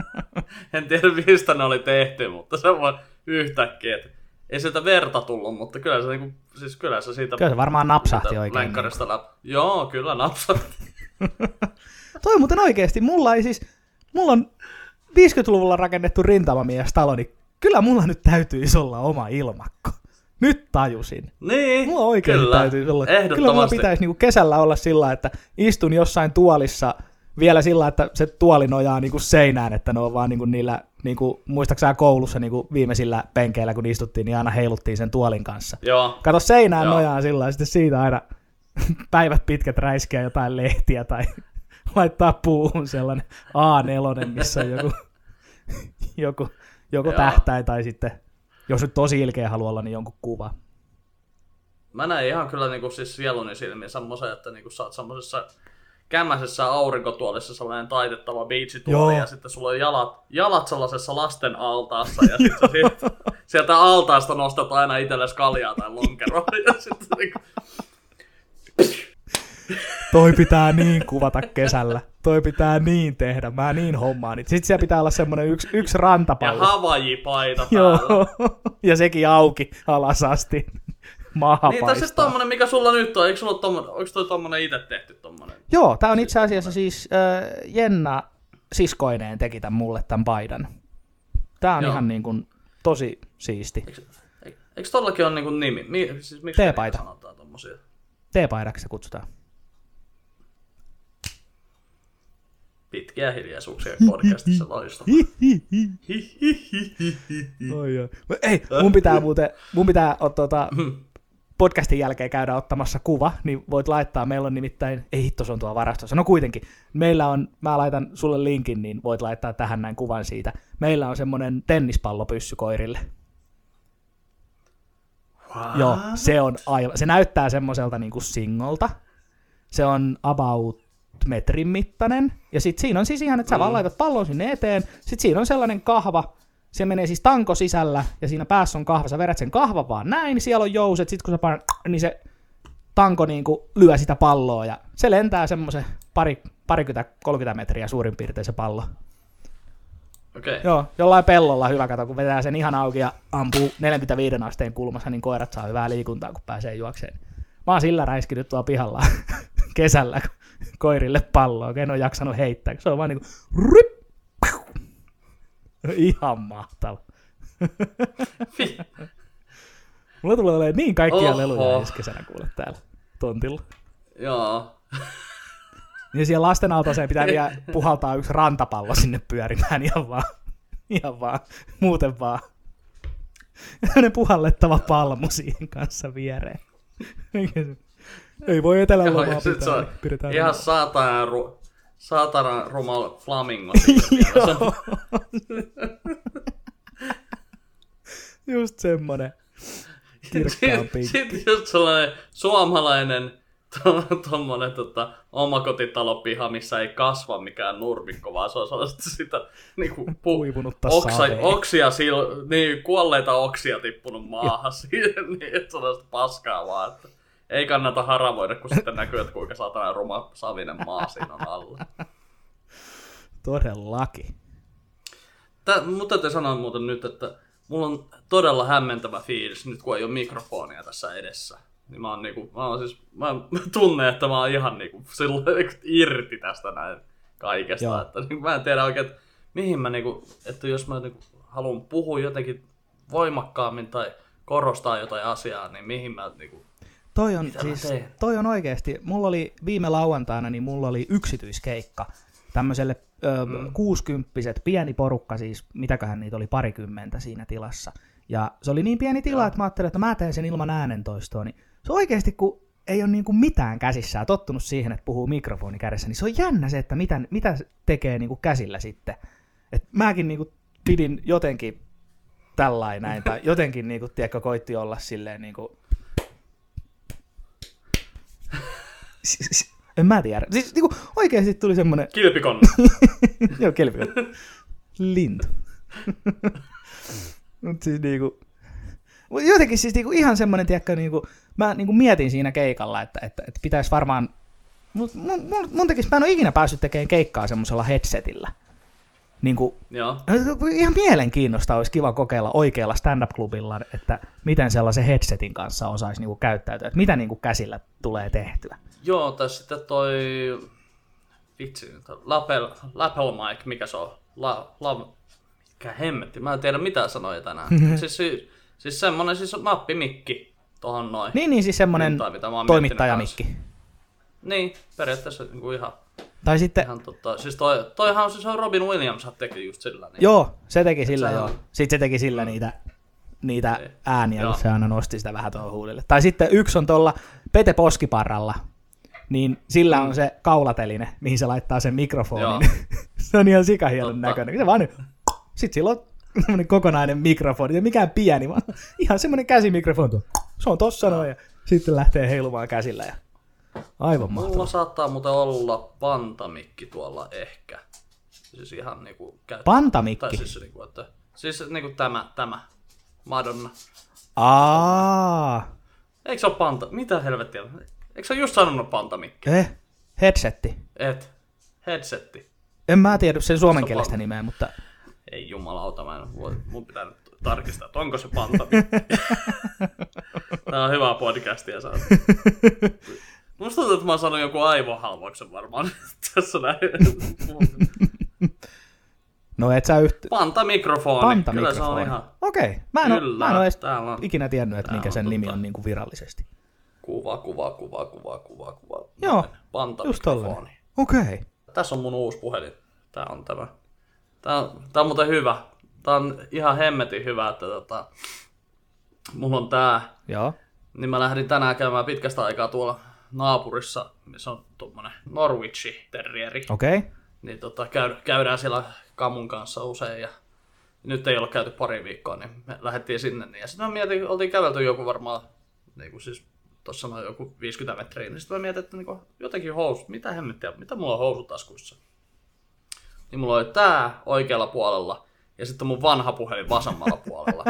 [0.74, 4.10] en tiedä mistä ne oli tehty, mutta se on vaan yhtäkkiä, että
[4.50, 7.88] ei sieltä verta tullut, mutta kyllä se, niinku, siis kyllä se siitä Kyllä se varmaan
[7.88, 8.74] napsahti oikein.
[9.08, 9.26] läpi.
[9.44, 10.97] Joo, kyllä napsahti.
[12.22, 13.62] Toi muuten oikeesti, mulla ei siis,
[14.14, 14.50] mulla on
[15.10, 19.92] 50-luvulla rakennettu rintamamiestalo, niin kyllä mulla nyt täytyisi olla oma ilmakko.
[20.40, 21.32] Nyt tajusin.
[21.40, 22.58] niin, Mulla oikein kyllä.
[22.58, 23.06] täytyisi olla.
[23.36, 26.96] Kyllä mulla pitäisi niinku kesällä olla sillä, että istun jossain tuolissa
[27.40, 31.44] vielä sillä, että se tuoli nojaa niinku seinään, että ne on vaan niinku niillä, niinku,
[31.46, 35.78] muistaakseni koulussa niinku viimeisillä penkeillä, kun istuttiin, niin aina heiluttiin sen tuolin kanssa.
[35.82, 36.94] Joo, Kato seinään Joo.
[36.94, 38.22] nojaa sillä ja sitten siitä aina
[39.12, 41.24] päivät pitkät räiskeä jotain lehtiä tai
[41.96, 44.92] laittaa puuhun sellainen A4, missä on joku,
[46.18, 46.50] joku,
[46.92, 48.12] joku tähtäin tai sitten,
[48.70, 50.54] jos nyt tosi ilkeä haluaa olla, niin jonkun kuva.
[51.94, 55.48] Mä näin ihan kyllä niinku siis sieluni silmiin semmoisen, että niinku sä oot semmosessa
[56.10, 59.22] kämmäisessä aurinkotuolissa sellainen taitettava biitsituoli Joo.
[59.22, 63.12] ja sitten sulla on jalat, jalat sellaisessa lasten altaassa ja sitten sieltä,
[63.46, 67.40] sieltä altaasta nostat aina itsellesi kaljaa tai lonkeroa ja sitten niinku,
[70.12, 72.02] Toi pitää niin kuvata kesällä.
[72.24, 73.52] Toi pitää niin tehdä.
[73.52, 74.38] Mä niin hommaan.
[74.38, 76.66] Sitten siellä pitää olla semmoinen yksi, yksi ja rantapallo.
[76.66, 78.00] havajipaita Joo.
[78.84, 80.66] ja sekin auki alas asti.
[81.34, 82.26] Maahan Niin, paistaa.
[82.26, 85.56] tommonen, mikä sulla nyt on, eikö sulla ole tommonen, onko toi tommonen itse tehty tommonen?
[85.72, 88.24] Joo, tää on itse asiassa siis äh, Jenna
[88.74, 90.68] siskoineen teki tämän mulle tämän paidan.
[91.60, 91.92] Tää on Joo.
[91.92, 92.48] ihan niin kuin
[92.84, 93.84] tosi siisti.
[93.88, 94.02] Eikö,
[94.78, 95.84] eikö tollakin ole niinku nimi?
[95.88, 96.98] Mi, siis miksi T-paita.
[96.98, 97.74] sanotaan tommosia?
[98.34, 99.28] T-paidaksi se kutsutaan.
[102.92, 103.08] Pitkä.
[103.08, 105.12] pitkiä hiljaisuuksia podcastissa loistava.
[107.76, 108.10] Oi.
[108.42, 110.70] Ei, mun pitää muuten, mun pitää o, tota,
[111.58, 115.60] podcastin jälkeen käydä ottamassa kuva, niin voit laittaa, meillä on nimittäin, ei hitto, se on
[115.60, 116.62] tuo varastossa, no kuitenkin,
[116.94, 120.54] meillä on, mä laitan sulle linkin, niin voit laittaa tähän näin kuvan siitä.
[120.80, 123.00] Meillä on semmonen tennispallopyssy koirille.
[125.76, 128.90] Joo, se on aivan, se näyttää semmoiselta niinku singolta.
[129.68, 130.88] Se on about
[131.26, 132.34] metrin mittainen.
[132.52, 133.60] Ja sit siinä on siis ihan, että sä mm.
[133.60, 134.84] vaan laitat pallon sinne eteen.
[135.02, 136.34] Sit siinä on sellainen kahva,
[136.72, 139.08] se menee siis tanko sisällä, ja siinä päässä on kahva.
[139.08, 141.10] Sä vedät sen kahvan vaan näin, niin siellä on jouset.
[141.10, 142.22] Sit kun sä painat, niin se
[142.96, 148.46] tanko niinku lyö sitä palloa, ja se lentää semmoisen pari, parikymmentä, 30 metriä suurin piirtein
[148.46, 148.84] se pallo.
[150.38, 150.62] Okei.
[150.64, 155.10] Joo, jollain pellolla hyvä kato, kun vetää sen ihan auki ja ampuu 45 asteen kulmassa,
[155.10, 157.20] niin koirat saa hyvää liikuntaa, kun pääsee juokseen.
[157.68, 159.02] Mä oon sillä räiskinyt tuolla pihalla
[159.76, 160.22] kesällä
[160.80, 162.76] koirille palloa, kun en ole jaksanut heittää.
[162.80, 163.26] Se on vaan niinku
[163.72, 164.08] ryp,
[164.42, 164.60] piu.
[165.96, 166.98] Ihan mahtava.
[170.22, 171.38] Mulla tulee olemaan niin kaikkia Oho.
[171.38, 172.80] leluja ensi kesänä kuule täällä
[173.20, 173.62] tontilla.
[174.20, 174.76] Joo.
[176.14, 180.24] Ja siellä lasten autoseen pitää vielä puhaltaa yksi rantapallo sinne pyörimään ihan vaan.
[180.90, 181.40] Ihan vaan.
[181.80, 182.40] Muuten vaan.
[183.96, 186.60] Ne puhallettava palmu siihen kanssa viereen.
[188.48, 189.74] Ei voi Joo, etelälomaa ja sit se pitää.
[189.76, 191.62] on niin Pidetään ihan saatana, ru,
[191.98, 193.74] saatana ruma flamingo
[194.36, 194.74] Joo.
[198.48, 199.34] Just semmonen.
[200.32, 201.04] Kirkkaan pinkki.
[201.08, 203.32] Sitten just sellainen suomalainen
[203.84, 210.06] to- tommonen tota, omakotitalopiha, missä ei kasva mikään nurmikko, vaan se on sellaista sitä niinku,
[210.06, 212.18] pu- oksa, oksia, sil,
[212.50, 217.08] niin, kuolleita oksia tippunut maahan siihen, niin että sellaista paskaa vaan, että
[217.50, 221.78] ei kannata haravoida, kun sitten näkyy, että kuinka saatana ruma savinen maa siinä on alla.
[223.44, 224.36] Todellakin.
[225.66, 227.36] Tää, mutta täytyy sanoa muuten nyt, että
[227.68, 231.60] mulla on todella hämmentävä fiilis nyt, kun ei ole mikrofonia tässä edessä.
[231.90, 233.28] Niin mä oon niinku, mä oon siis, mä,
[233.80, 237.00] tunnen, että mä oon ihan niinku, silloin niinku irti tästä näin
[237.38, 237.86] kaikesta.
[237.86, 238.02] Joo.
[238.02, 239.22] Että niinku, mä en tiedä oikein, että
[239.54, 242.64] mihin mä niinku, että jos mä niinku haluan puhua jotenkin
[243.12, 244.12] voimakkaammin tai
[244.46, 246.66] korostaa jotain asiaa, niin mihin mä niinku,
[247.14, 252.06] Toi on, Mitä siis, toi on oikeasti, mulla oli viime lauantaina, niin mulla oli yksityiskeikka
[252.54, 253.74] tämmöiselle ö, mm.
[253.74, 254.32] 60
[254.64, 257.92] pieni porukka siis, mitäköhän niitä oli parikymmentä siinä tilassa.
[258.30, 261.44] Ja se oli niin pieni tila, että mä ajattelin, että mä teen sen ilman äänentoistoa,
[261.44, 261.56] niin
[261.88, 266.16] se oikeasti, kun ei ole niinku mitään käsissään, tottunut siihen, että puhuu mikrofoni kädessä, niin
[266.16, 269.16] se on jännä se, että mitä, mitä tekee niinku käsillä sitten.
[269.72, 271.80] Et mäkin niinku pidin jotenkin
[272.56, 275.78] tällainen näin, tai jotenkin niinku, tiedätkö, koitti olla silleen niinku,
[279.24, 280.46] Siis- en mä tiedä.
[280.52, 282.62] Siis niinku oikeasti tuli semmonen, kilpikonna.
[283.60, 283.98] joo kelpi,
[285.00, 285.48] lintu.
[287.62, 288.40] Mut siis niinku,
[289.30, 293.44] mut jotenkin siis niinku ihan semmonen, tiedätkö, niinku, mä niinku mietin siinä keikalla, että, että,
[293.48, 294.30] että pitäisi varmaan,
[294.94, 298.52] mun, mun, mun, mun tekis, mä en ole ikinä päässyt tekemään keikkaa semmoisella headsetillä.
[299.42, 300.18] Niinku, Joo.
[300.72, 306.88] ihan mielenkiinnosta olisi kiva kokeilla oikealla stand-up-klubilla, että miten sellaisen headsetin kanssa osaisi niinku käyttäytyä,
[306.88, 308.78] että mitä niinku käsillä tulee tehtyä.
[309.04, 310.12] Joo, tai sitten toi...
[311.60, 311.94] Vitsi,
[312.26, 314.18] lapel, lapel mic, mikä se on?
[314.36, 315.14] La, la,
[315.74, 317.68] mikä hemmetti, mä en tiedä mitä sanoja tänään.
[318.00, 321.32] siis, siis, siis semmonen siis nappimikki tohon noin.
[321.36, 322.18] Niin, niin siis semmoinen
[322.68, 323.48] toimittajamikki.
[324.42, 325.94] Niin, periaatteessa niinku ihan,
[326.46, 330.08] Tai sitten, ihan tota, siis toi, toihan on siis on Robin Williams teki just sillä.
[330.14, 330.22] Niin.
[330.24, 331.44] joo, se teki sillä se joo.
[331.46, 332.74] on- Sitten se teki sillä niitä,
[333.42, 333.92] niitä Niin.
[334.06, 334.52] ääniä, Joo.
[334.54, 336.04] kun se aina nosti sitä vähän tuohon huulille.
[336.08, 337.14] Tai sitten yksi on tuolla
[337.52, 338.54] Pete Poskiparralla,
[339.30, 342.70] niin sillä on se kaulateline, mihin se laittaa sen mikrofonin.
[343.32, 344.28] se on ihan sikahienon Totta.
[344.28, 344.58] näköinen.
[344.58, 344.88] Se vaan
[345.56, 348.62] sitten sillä on kokonainen mikrofoni, ja mikään pieni, vaan
[349.00, 350.10] ihan semmoinen käsimikrofoni.
[350.10, 350.22] tuo.
[350.60, 353.04] Se on tossa noin, ja sitten lähtee heilumaan käsillä.
[353.04, 353.16] Ja...
[354.00, 354.56] Aivan mahtavaa.
[354.56, 357.80] Mulla saattaa muuten olla pantamikki tuolla ehkä.
[358.32, 359.64] Siis ihan niinku käyttää.
[359.74, 360.20] Pantamikki?
[360.20, 362.62] Tai siis niinku, että, siis niinku tämä, tämä.
[363.26, 363.70] Madonna.
[364.36, 365.78] Aa,
[366.26, 366.88] Eikö se ole panta?
[366.92, 367.62] Mitä helvettiä?
[368.16, 369.50] Eikö se ole just sanonut pantamikki?
[369.50, 369.72] eh,
[370.22, 370.78] headsetti.
[370.96, 371.32] Et.
[371.88, 372.52] Headsetti.
[372.88, 374.68] En mä tiedä sen suomenkielistä nimeä, mutta
[375.32, 378.98] Ei jumalauta, mä en voi, mun pitää nyt tarkistaa, että onko se pantamikki.
[380.72, 381.98] Tää on hyvää podcastia saada.
[383.58, 385.90] Musta tuntuu, että mä oon saanut jonkun aivohalvauksen varmaan
[386.36, 386.78] tässä näin.
[389.58, 390.28] no et sä yhtä...
[390.30, 391.20] Pantamikrofoni.
[391.20, 392.02] Kyllä se on Pantamikrofoni.
[392.04, 395.26] ihan Okei, mä en, Kyllä, mä en edes täällä on- ikinä tiennyt, että mikä sen
[395.26, 396.46] nimi tota- on niin kuin virallisesti.
[397.02, 399.06] kuva, kuva, kuva, kuva, kuva, kuva.
[399.22, 399.46] Joo.
[399.72, 400.78] Pantamikrofoni.
[400.98, 401.40] Okei.
[401.74, 402.72] Tässä on mun uusi puhelin.
[403.12, 403.68] Tää on tämä.
[404.42, 405.62] Tää on, tää on muuten hyvä.
[406.08, 408.08] Tää on ihan hemmetin hyvä, että tota,
[409.34, 410.16] mulla on tää.
[410.28, 410.54] Joo.
[410.94, 413.00] Niin mä lähdin tänään käymään pitkästä aikaa tuolla
[413.32, 416.62] naapurissa, missä on tuommoinen Norwichi terrieri.
[416.70, 416.98] Okei.
[416.98, 417.12] Okay.
[417.42, 418.84] Niin tota, käy, käydään siellä
[419.16, 420.28] Kamun kanssa usein ja
[421.04, 423.46] nyt ei olla käyty pari viikkoa, niin me lähdettiin sinne.
[423.46, 425.42] Niin, ja sitten mä mietin, oltiin kävelty joku varmaan,
[425.96, 426.46] niin kuin siis
[426.84, 430.32] tuossa noin joku 50 metriä, niin sitten mä mietin, että niin kuin, jotenkin housut, mitä
[430.32, 431.96] hemmettiä, mitä mulla on housutaskuissa.
[433.32, 435.27] Niin mulla oli tää oikealla puolella
[435.58, 437.64] ja sitten mun vanha puhelin vasemmalla puolella.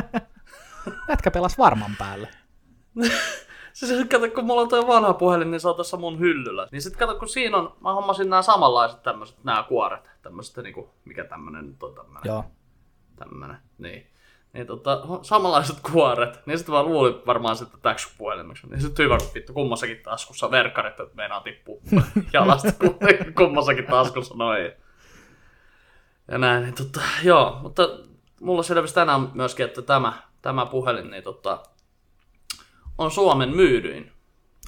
[1.10, 2.28] Jätkä pelas varman päälle.
[3.74, 6.68] Siis kato, kun mulla on toi vanha puhelin, niin se on tuossa mun hyllyllä.
[6.72, 10.10] Niin sit kato, kun siinä on, mä hommasin nämä samanlaiset tämmöiset, nämä kuoret.
[10.22, 12.22] Tämmöiset niinku, mikä tämmönen nyt on tämmönen.
[12.26, 12.44] Joo.
[13.16, 14.08] Tämmönen, niin.
[14.54, 16.46] Niin tota, samanlaiset kuoret.
[16.46, 18.68] Niin sitten mä luulin varmaan sitten täksi puhelimeksi.
[18.68, 21.82] Niin sitten hyvä, kun vittu kummassakin taskussa verkkarit, että meinaa tippuu
[22.34, 22.72] jalasta
[23.38, 24.72] kummassakin taskussa noin.
[26.32, 27.90] Ja näin, niin tota, joo, mutta
[28.42, 31.64] mulla selvisi tänään myöskin, että tämä, tämä puhelin, niin tota,
[32.98, 34.12] on Suomen myydyin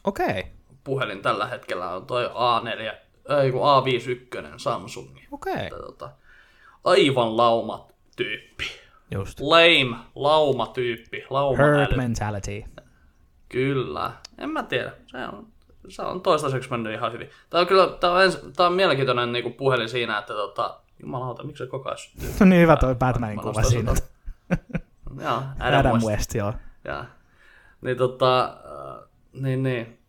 [0.03, 0.25] Okei.
[0.25, 0.43] Okay.
[0.83, 2.95] puhelin tällä hetkellä on toi A4,
[3.41, 5.27] ei kun A51 Samsungi.
[5.31, 5.53] Okei.
[5.53, 5.63] Okay.
[5.63, 6.09] Että, tota,
[6.83, 8.65] aivan lauma tyyppi.
[9.11, 9.39] Just.
[9.39, 12.63] Lame, lauma tyyppi, lauma Herd mentality.
[13.49, 14.11] Kyllä.
[14.37, 14.91] En mä tiedä.
[15.05, 15.47] Se on,
[15.89, 17.29] se on toistaiseksi mennyt ihan hyvin.
[17.49, 21.43] Tää on kyllä, tää on, ens, tää on mielenkiintoinen niinku puhelin siinä, että tota, jumalauta,
[21.43, 22.29] miksi se koko ajan syttyy?
[22.39, 23.93] No niin hyvä toi Batmanin kuva siinä.
[25.21, 26.07] Joo, Adam, Adam West.
[26.07, 26.53] West, joo.
[26.83, 27.05] Ja,
[27.81, 29.99] niin tota, äh, niin niin.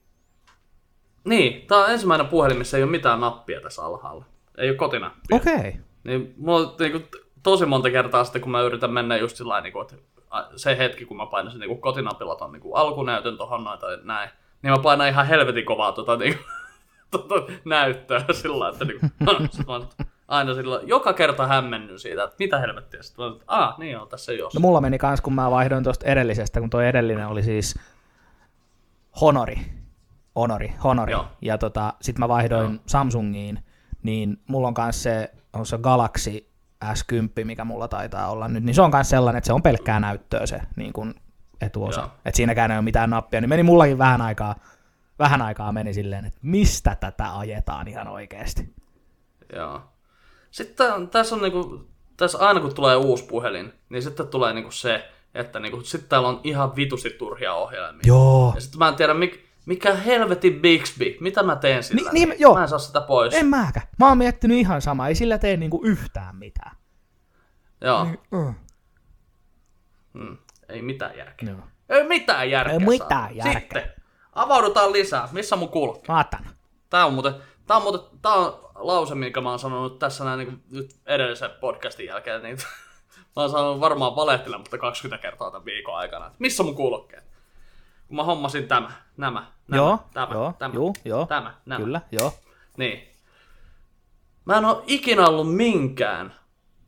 [1.24, 4.24] Niin, tää on ensimmäinen puhelin, missä ei ole mitään nappia tässä alhaalla.
[4.59, 5.37] Ei ole kotinappia.
[5.37, 5.55] Okei.
[5.55, 5.72] Okay.
[6.05, 9.48] Niin mulla on niinku, t- tosi monta kertaa sitten, kun mä yritän mennä just sillä
[9.48, 9.96] lailla, niinku, että
[10.57, 14.31] se hetki, kun mä painan sen niinku, kotinapilla ton niinku, alkunäytön tohon noin tai näin,
[14.62, 16.42] niin mä painan ihan helvetin kovaa tota, niinku,
[17.11, 19.88] tota näyttöä sillä lailla, että sit mä oon
[20.31, 23.03] aina sillä joka kerta hämmennyn siitä, että mitä helvettiä.
[23.03, 24.55] Sitten mä ah, niin on, tässä jos.
[24.55, 27.79] No mulla meni kans, kun mä vaihdoin tuosta edellisestä, kun toi edellinen oli siis
[29.21, 29.59] Honori.
[30.37, 31.12] Honori, Honori.
[31.12, 31.27] Joo.
[31.43, 32.83] Ja tota, sit mä vaihdoin Joo.
[32.87, 33.62] Samsungiin,
[34.03, 36.51] niin mulla on kans se, on se Galaxy
[36.85, 40.01] S10, mikä mulla taitaa olla nyt, niin se on kans sellainen, että se on pelkkää
[40.01, 41.14] näyttöä se niin kun
[41.61, 42.01] etuosa.
[42.01, 42.11] Joo.
[42.25, 44.55] Että siinäkään ei ole mitään nappia, niin meni mullakin vähän aikaa,
[45.19, 48.75] vähän aikaa meni silleen, että mistä tätä ajetaan ihan oikeesti.
[49.53, 49.83] Joo.
[50.50, 51.86] Sitten tässä on niinku,
[52.16, 56.28] tässä aina kun tulee uusi puhelin, niin sitten tulee niinku se, että niinku, sitten täällä
[56.28, 58.00] on ihan vitusti turhia ohjelmia.
[58.06, 58.52] Joo.
[58.54, 62.10] Ja sitten mä en tiedä, mik, mikä helvetin Bixby, mitä mä teen sillä.
[62.12, 62.54] Niin- niin, joo.
[62.54, 63.34] Mä en saa sitä pois.
[63.34, 63.86] En mäkään.
[63.98, 66.76] Mä oon miettinyt ihan sama, ei sillä tee niinku yhtään mitään.
[67.80, 68.54] Joo, Mm.
[70.12, 70.36] mm.
[70.68, 71.48] ei mitään järkeä.
[71.50, 71.60] Joo.
[71.88, 72.72] Ei mitään järkeä.
[72.80, 73.60] Ei mitään järkeä.
[73.60, 73.82] Sitten,
[74.32, 75.28] avaudutaan lisää.
[75.32, 76.00] Missä mun kulki?
[76.08, 76.46] Mä otan.
[76.90, 77.34] Tää on muuten,
[77.66, 81.51] tää on muuten, tää on lause, minkä mä oon sanonut tässä näin niin nyt edellisen
[81.61, 82.57] podcastin jälkeen, niin
[83.37, 86.27] mä oon sanonut varmaan valehtelematta 20 kertaa tämän viikon aikana.
[86.27, 87.25] että Missä mun kuulokkeet?
[88.09, 91.27] Kun mä hommasin tämä, nämä, nämä, Joo, tämä, joo, tämä, juu, joo.
[91.27, 91.85] tämä, nämä.
[91.85, 92.33] Kyllä, joo.
[92.77, 93.09] Niin.
[94.45, 96.35] Mä en oo ikinä ollut minkään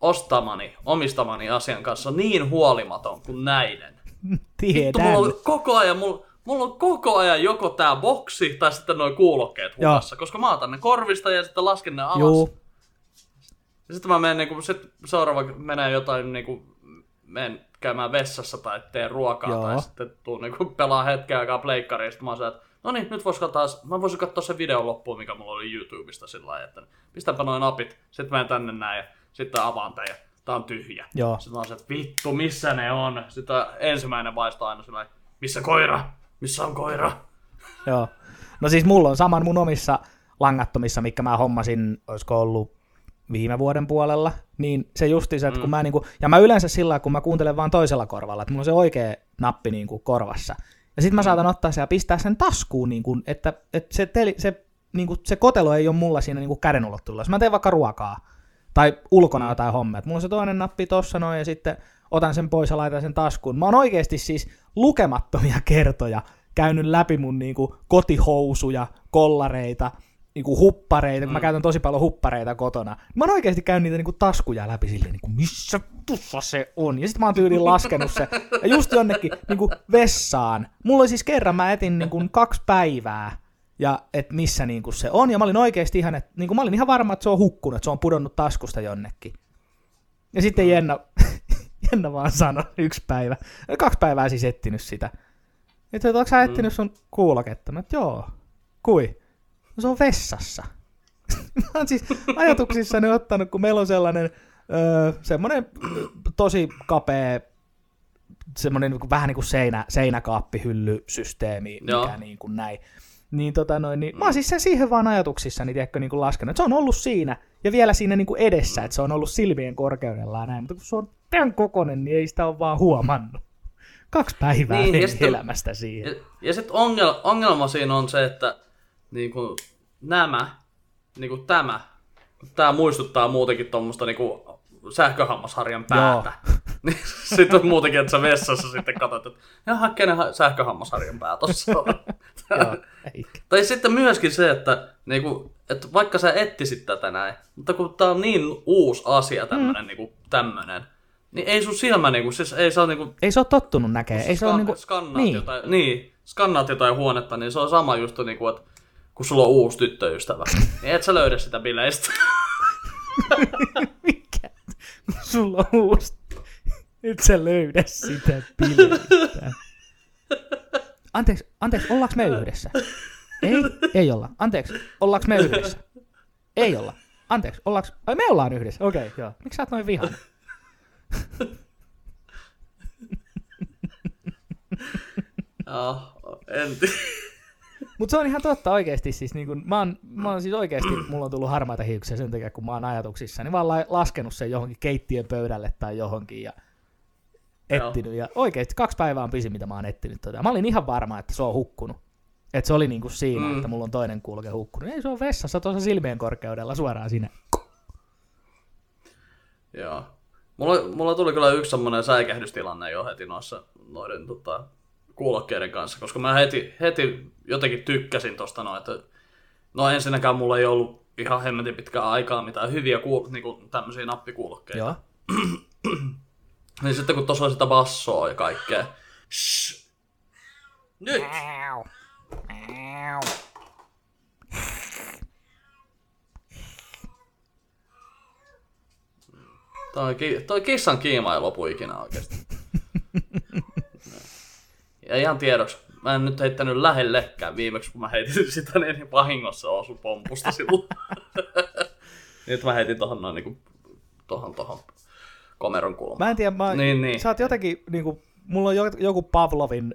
[0.01, 4.01] ostamani, omistamani asian kanssa niin huolimaton kuin näiden.
[4.31, 5.07] Vittu, Tiedän.
[5.07, 9.17] mulla on koko ajan, mulla, mulla on koko ajan joko tää boksi tai sitten noin
[9.17, 9.93] kuulokkeet Joo.
[9.93, 12.19] hukassa, koska mä otan ne korvista ja sitten lasken ne alas.
[12.19, 12.59] Juu.
[13.89, 16.63] Ja sitten mä menen niinku, sit seuraava menee jotain niinku,
[17.23, 19.63] menen käymään vessassa tai teen ruokaa Joo.
[19.63, 23.07] tai sitten tuun niinku pelaa hetken aikaa pleikkariin ja sitten mä oon että no niin,
[23.11, 26.69] nyt vois taas, mä voisin katsoa sen videon loppuun, mikä mulla oli YouTubesta sillä lailla,
[26.69, 30.65] että pistänpä noin napit, sitten menen tänne näin ja sitten avaan tän ja tää on
[30.65, 31.07] tyhjä.
[31.15, 31.39] Joo.
[31.39, 33.25] Sitten mä oon se, että vittu, missä ne on?
[33.29, 35.07] Sitten ensimmäinen vaisto aina sillä
[35.41, 36.05] missä koira?
[36.43, 37.13] Missä on koira?
[37.87, 38.09] Joo.
[38.61, 39.99] No siis mulla on saman mun omissa
[40.41, 42.73] langattomissa, mikä mä hommasin, olisiko ollut
[43.33, 47.01] viime vuoden puolella, niin se justi se, että kun mä niinku, ja mä yleensä sillä
[47.01, 50.55] kun mä kuuntelen vaan toisella korvalla, että mulla on se oikea nappi niinku korvassa.
[50.97, 54.35] Ja sitten mä saatan ottaa sen ja pistää sen taskuun, niinku, että, että se, teli,
[54.39, 57.21] se, niinku, se kotelo ei ole mulla siinä niinku käden ulottuvilla.
[57.21, 58.27] Jos mä teen vaikka ruokaa
[58.75, 61.77] tai ulkona jotain hommia, että mulla on se toinen nappi tossa noin ja sitten
[62.13, 63.59] otan sen pois ja laitan sen taskuun.
[63.59, 66.23] Mä oon oikeasti siis lukemattomia kertoja
[66.55, 69.91] käynyt läpi mun niinku kotihousuja, kollareita,
[70.35, 72.97] niinku huppareita, kun mä käytän tosi paljon huppareita kotona.
[73.15, 76.99] Mä oon oikeasti käynyt niitä niinku taskuja läpi silleen, niinku, missä tussa se on.
[76.99, 78.29] Ja sitten mä oon tyyliin laskenut se.
[78.63, 80.69] Ja just jonnekin niinku vessaan.
[80.85, 83.37] Mulla oli siis kerran, mä etin niinku kaksi päivää,
[83.79, 85.31] ja et missä niinku se on.
[85.31, 87.77] Ja mä olin oikeasti ihan, että niinku mä olin ihan varma, että se on hukkunut,
[87.77, 89.33] että se on pudonnut taskusta jonnekin.
[90.35, 90.99] Ja sitten Jenna,
[91.93, 93.37] Jenna vaan sanoi yksi päivä,
[93.79, 95.11] kaksi päivää siis etsinyt sitä.
[95.93, 97.73] Että onko sä etsinyt sun kuuloketta?
[97.73, 98.29] Mä, että joo.
[98.83, 99.21] Kui?
[99.77, 100.63] No se on vessassa.
[101.61, 102.05] mä oon siis
[102.37, 104.31] ajatuksissani ottanut, kun meillä on sellainen
[104.73, 105.67] öö, semmoinen
[106.37, 107.41] tosi kapea
[108.59, 112.07] semmoinen niin vähän niin kuin seinä, seinäkaappihyllysysteemi, Joo.
[112.07, 112.79] mikä niin kuin näin.
[113.31, 116.51] Niin, tota noin, niin mä oon siis sen siihen vaan ajatuksissani, tiedätkö, niin kuin laskenut.
[116.51, 119.31] että Se on ollut siinä, ja vielä siinä niin kuin edessä, että se on ollut
[119.31, 122.79] silmien korkeudella ja näin, mutta kun se on tämän kokonen, niin ei sitä ole vaan
[122.79, 123.43] huomannut.
[124.11, 126.17] Kaksi päivää Niin, niin, ja sitten- elämästä siihen.
[126.17, 128.57] Ja, ja sitten ongel, ongelma siinä on se, että
[129.11, 129.57] niinku,
[130.01, 130.51] nämä,
[131.19, 131.81] niinku tämä,
[132.55, 136.33] tämä muistuttaa muutenkin tuommoista niinku, sähköhammasharjan päätä.
[136.83, 141.37] Niin sitten on muutenkin, että sä vessassa sitten katsot, että jaha, kenen ha- sähköhammasharjan pää
[141.37, 141.95] tossa on.
[143.49, 148.11] Tai sitten myöskin se, että, niinku, että vaikka sä ettisit tätä näin, mutta kun tää
[148.11, 149.87] on niin uusi asia tämmönen, mm.
[149.87, 150.83] niinku, tämmönen,
[151.33, 154.23] niin ei sun silmä, niinku, siis ei se ole niinku, Ei se ole tottunut näkee.
[154.27, 154.75] Ei se Skan- niinku...
[154.77, 155.35] skannaat niin.
[155.35, 158.71] jotain, niin, skannaat jotain huonetta, niin se on sama just niin kuin, että
[159.15, 160.45] kun sulla on uusi tyttöystävä,
[160.83, 162.13] niin et sä löydä sitä bileistä.
[164.03, 164.51] Mikä?
[165.23, 166.15] Sulla on uusi.
[167.03, 169.53] Nyt sä löydä sitä bileistä.
[171.13, 172.71] Anteeksi, anteeksi, ollaanko me yhdessä?
[173.43, 173.63] Ei,
[173.95, 174.29] ei olla.
[174.39, 175.79] Anteeksi, ollaanko me yhdessä?
[176.57, 176.95] Ei olla.
[177.29, 177.89] Anteeksi, ollaanko...
[178.07, 178.85] Ai me ollaan yhdessä.
[178.85, 179.33] Okei, okay, joo.
[179.45, 180.19] Miksi sä oot noin vihainen?
[185.67, 186.03] Joo,
[186.63, 186.93] en tiedä.
[187.99, 189.13] Mutta se on ihan totta oikeasti.
[189.13, 192.31] Siis niin kun, mä, oon, mä oon siis oikeasti, mulla on tullut harmaita hiuksia sen
[192.31, 196.43] takia, kun mä oon ajatuksissa, niin vaan la- laskenut sen johonkin keittiön pöydälle tai johonkin
[196.43, 196.53] ja
[197.71, 198.13] etsinyt.
[198.13, 200.21] Ja oikeasti kaksi päivää on pisin, mitä mä oon etsinyt.
[200.21, 200.43] Tota.
[200.43, 201.97] Mä olin ihan varma, että se on hukkunut.
[202.55, 203.57] Että se oli niinku siinä, mm.
[203.57, 204.91] että mulla on toinen kulke hukkunut.
[204.91, 207.31] Ei se on vessassa tuossa silmien korkeudella suoraan sinne.
[209.73, 210.05] Joo.
[210.63, 214.65] Mulla, mulla tuli kyllä yksi semmoinen säikähdystilanne jo heti noissa noiden tota,
[215.15, 218.99] kuulokkeiden kanssa, koska mä heti, heti jotenkin tykkäsin tosta noin, että
[219.75, 224.79] no ensinnäkään mulla ei ollut ihan hemmetin pitkää aikaa mitään hyviä kuul- niinku, tämmöisiä nappikuulokkeita.
[224.79, 224.95] Joo.
[226.83, 228.87] Niin sitten kun tuossa on sitä bassoa ja kaikkea.
[229.33, 229.87] Shh.
[231.01, 231.23] Nyt!
[239.95, 242.37] Toi, ki- toi kissan kiima ei lopu ikinä oikeesti.
[245.09, 249.11] ja ihan tiedoksi, mä en nyt heittänyt lähellekään viimeksi, kun mä heitin sitä, niin niin
[249.11, 250.89] vahingossa osu pompusta silloin.
[252.47, 253.59] Nyt mä heitin tohon noin niinku,
[254.27, 254.79] tohon tohon
[255.59, 256.19] komeron kulmaan.
[256.19, 257.21] Mä en tiedä, mä, Niin, niin.
[257.21, 259.95] sä oot jotenkin, niinku, mulla on jo- joku Pavlovin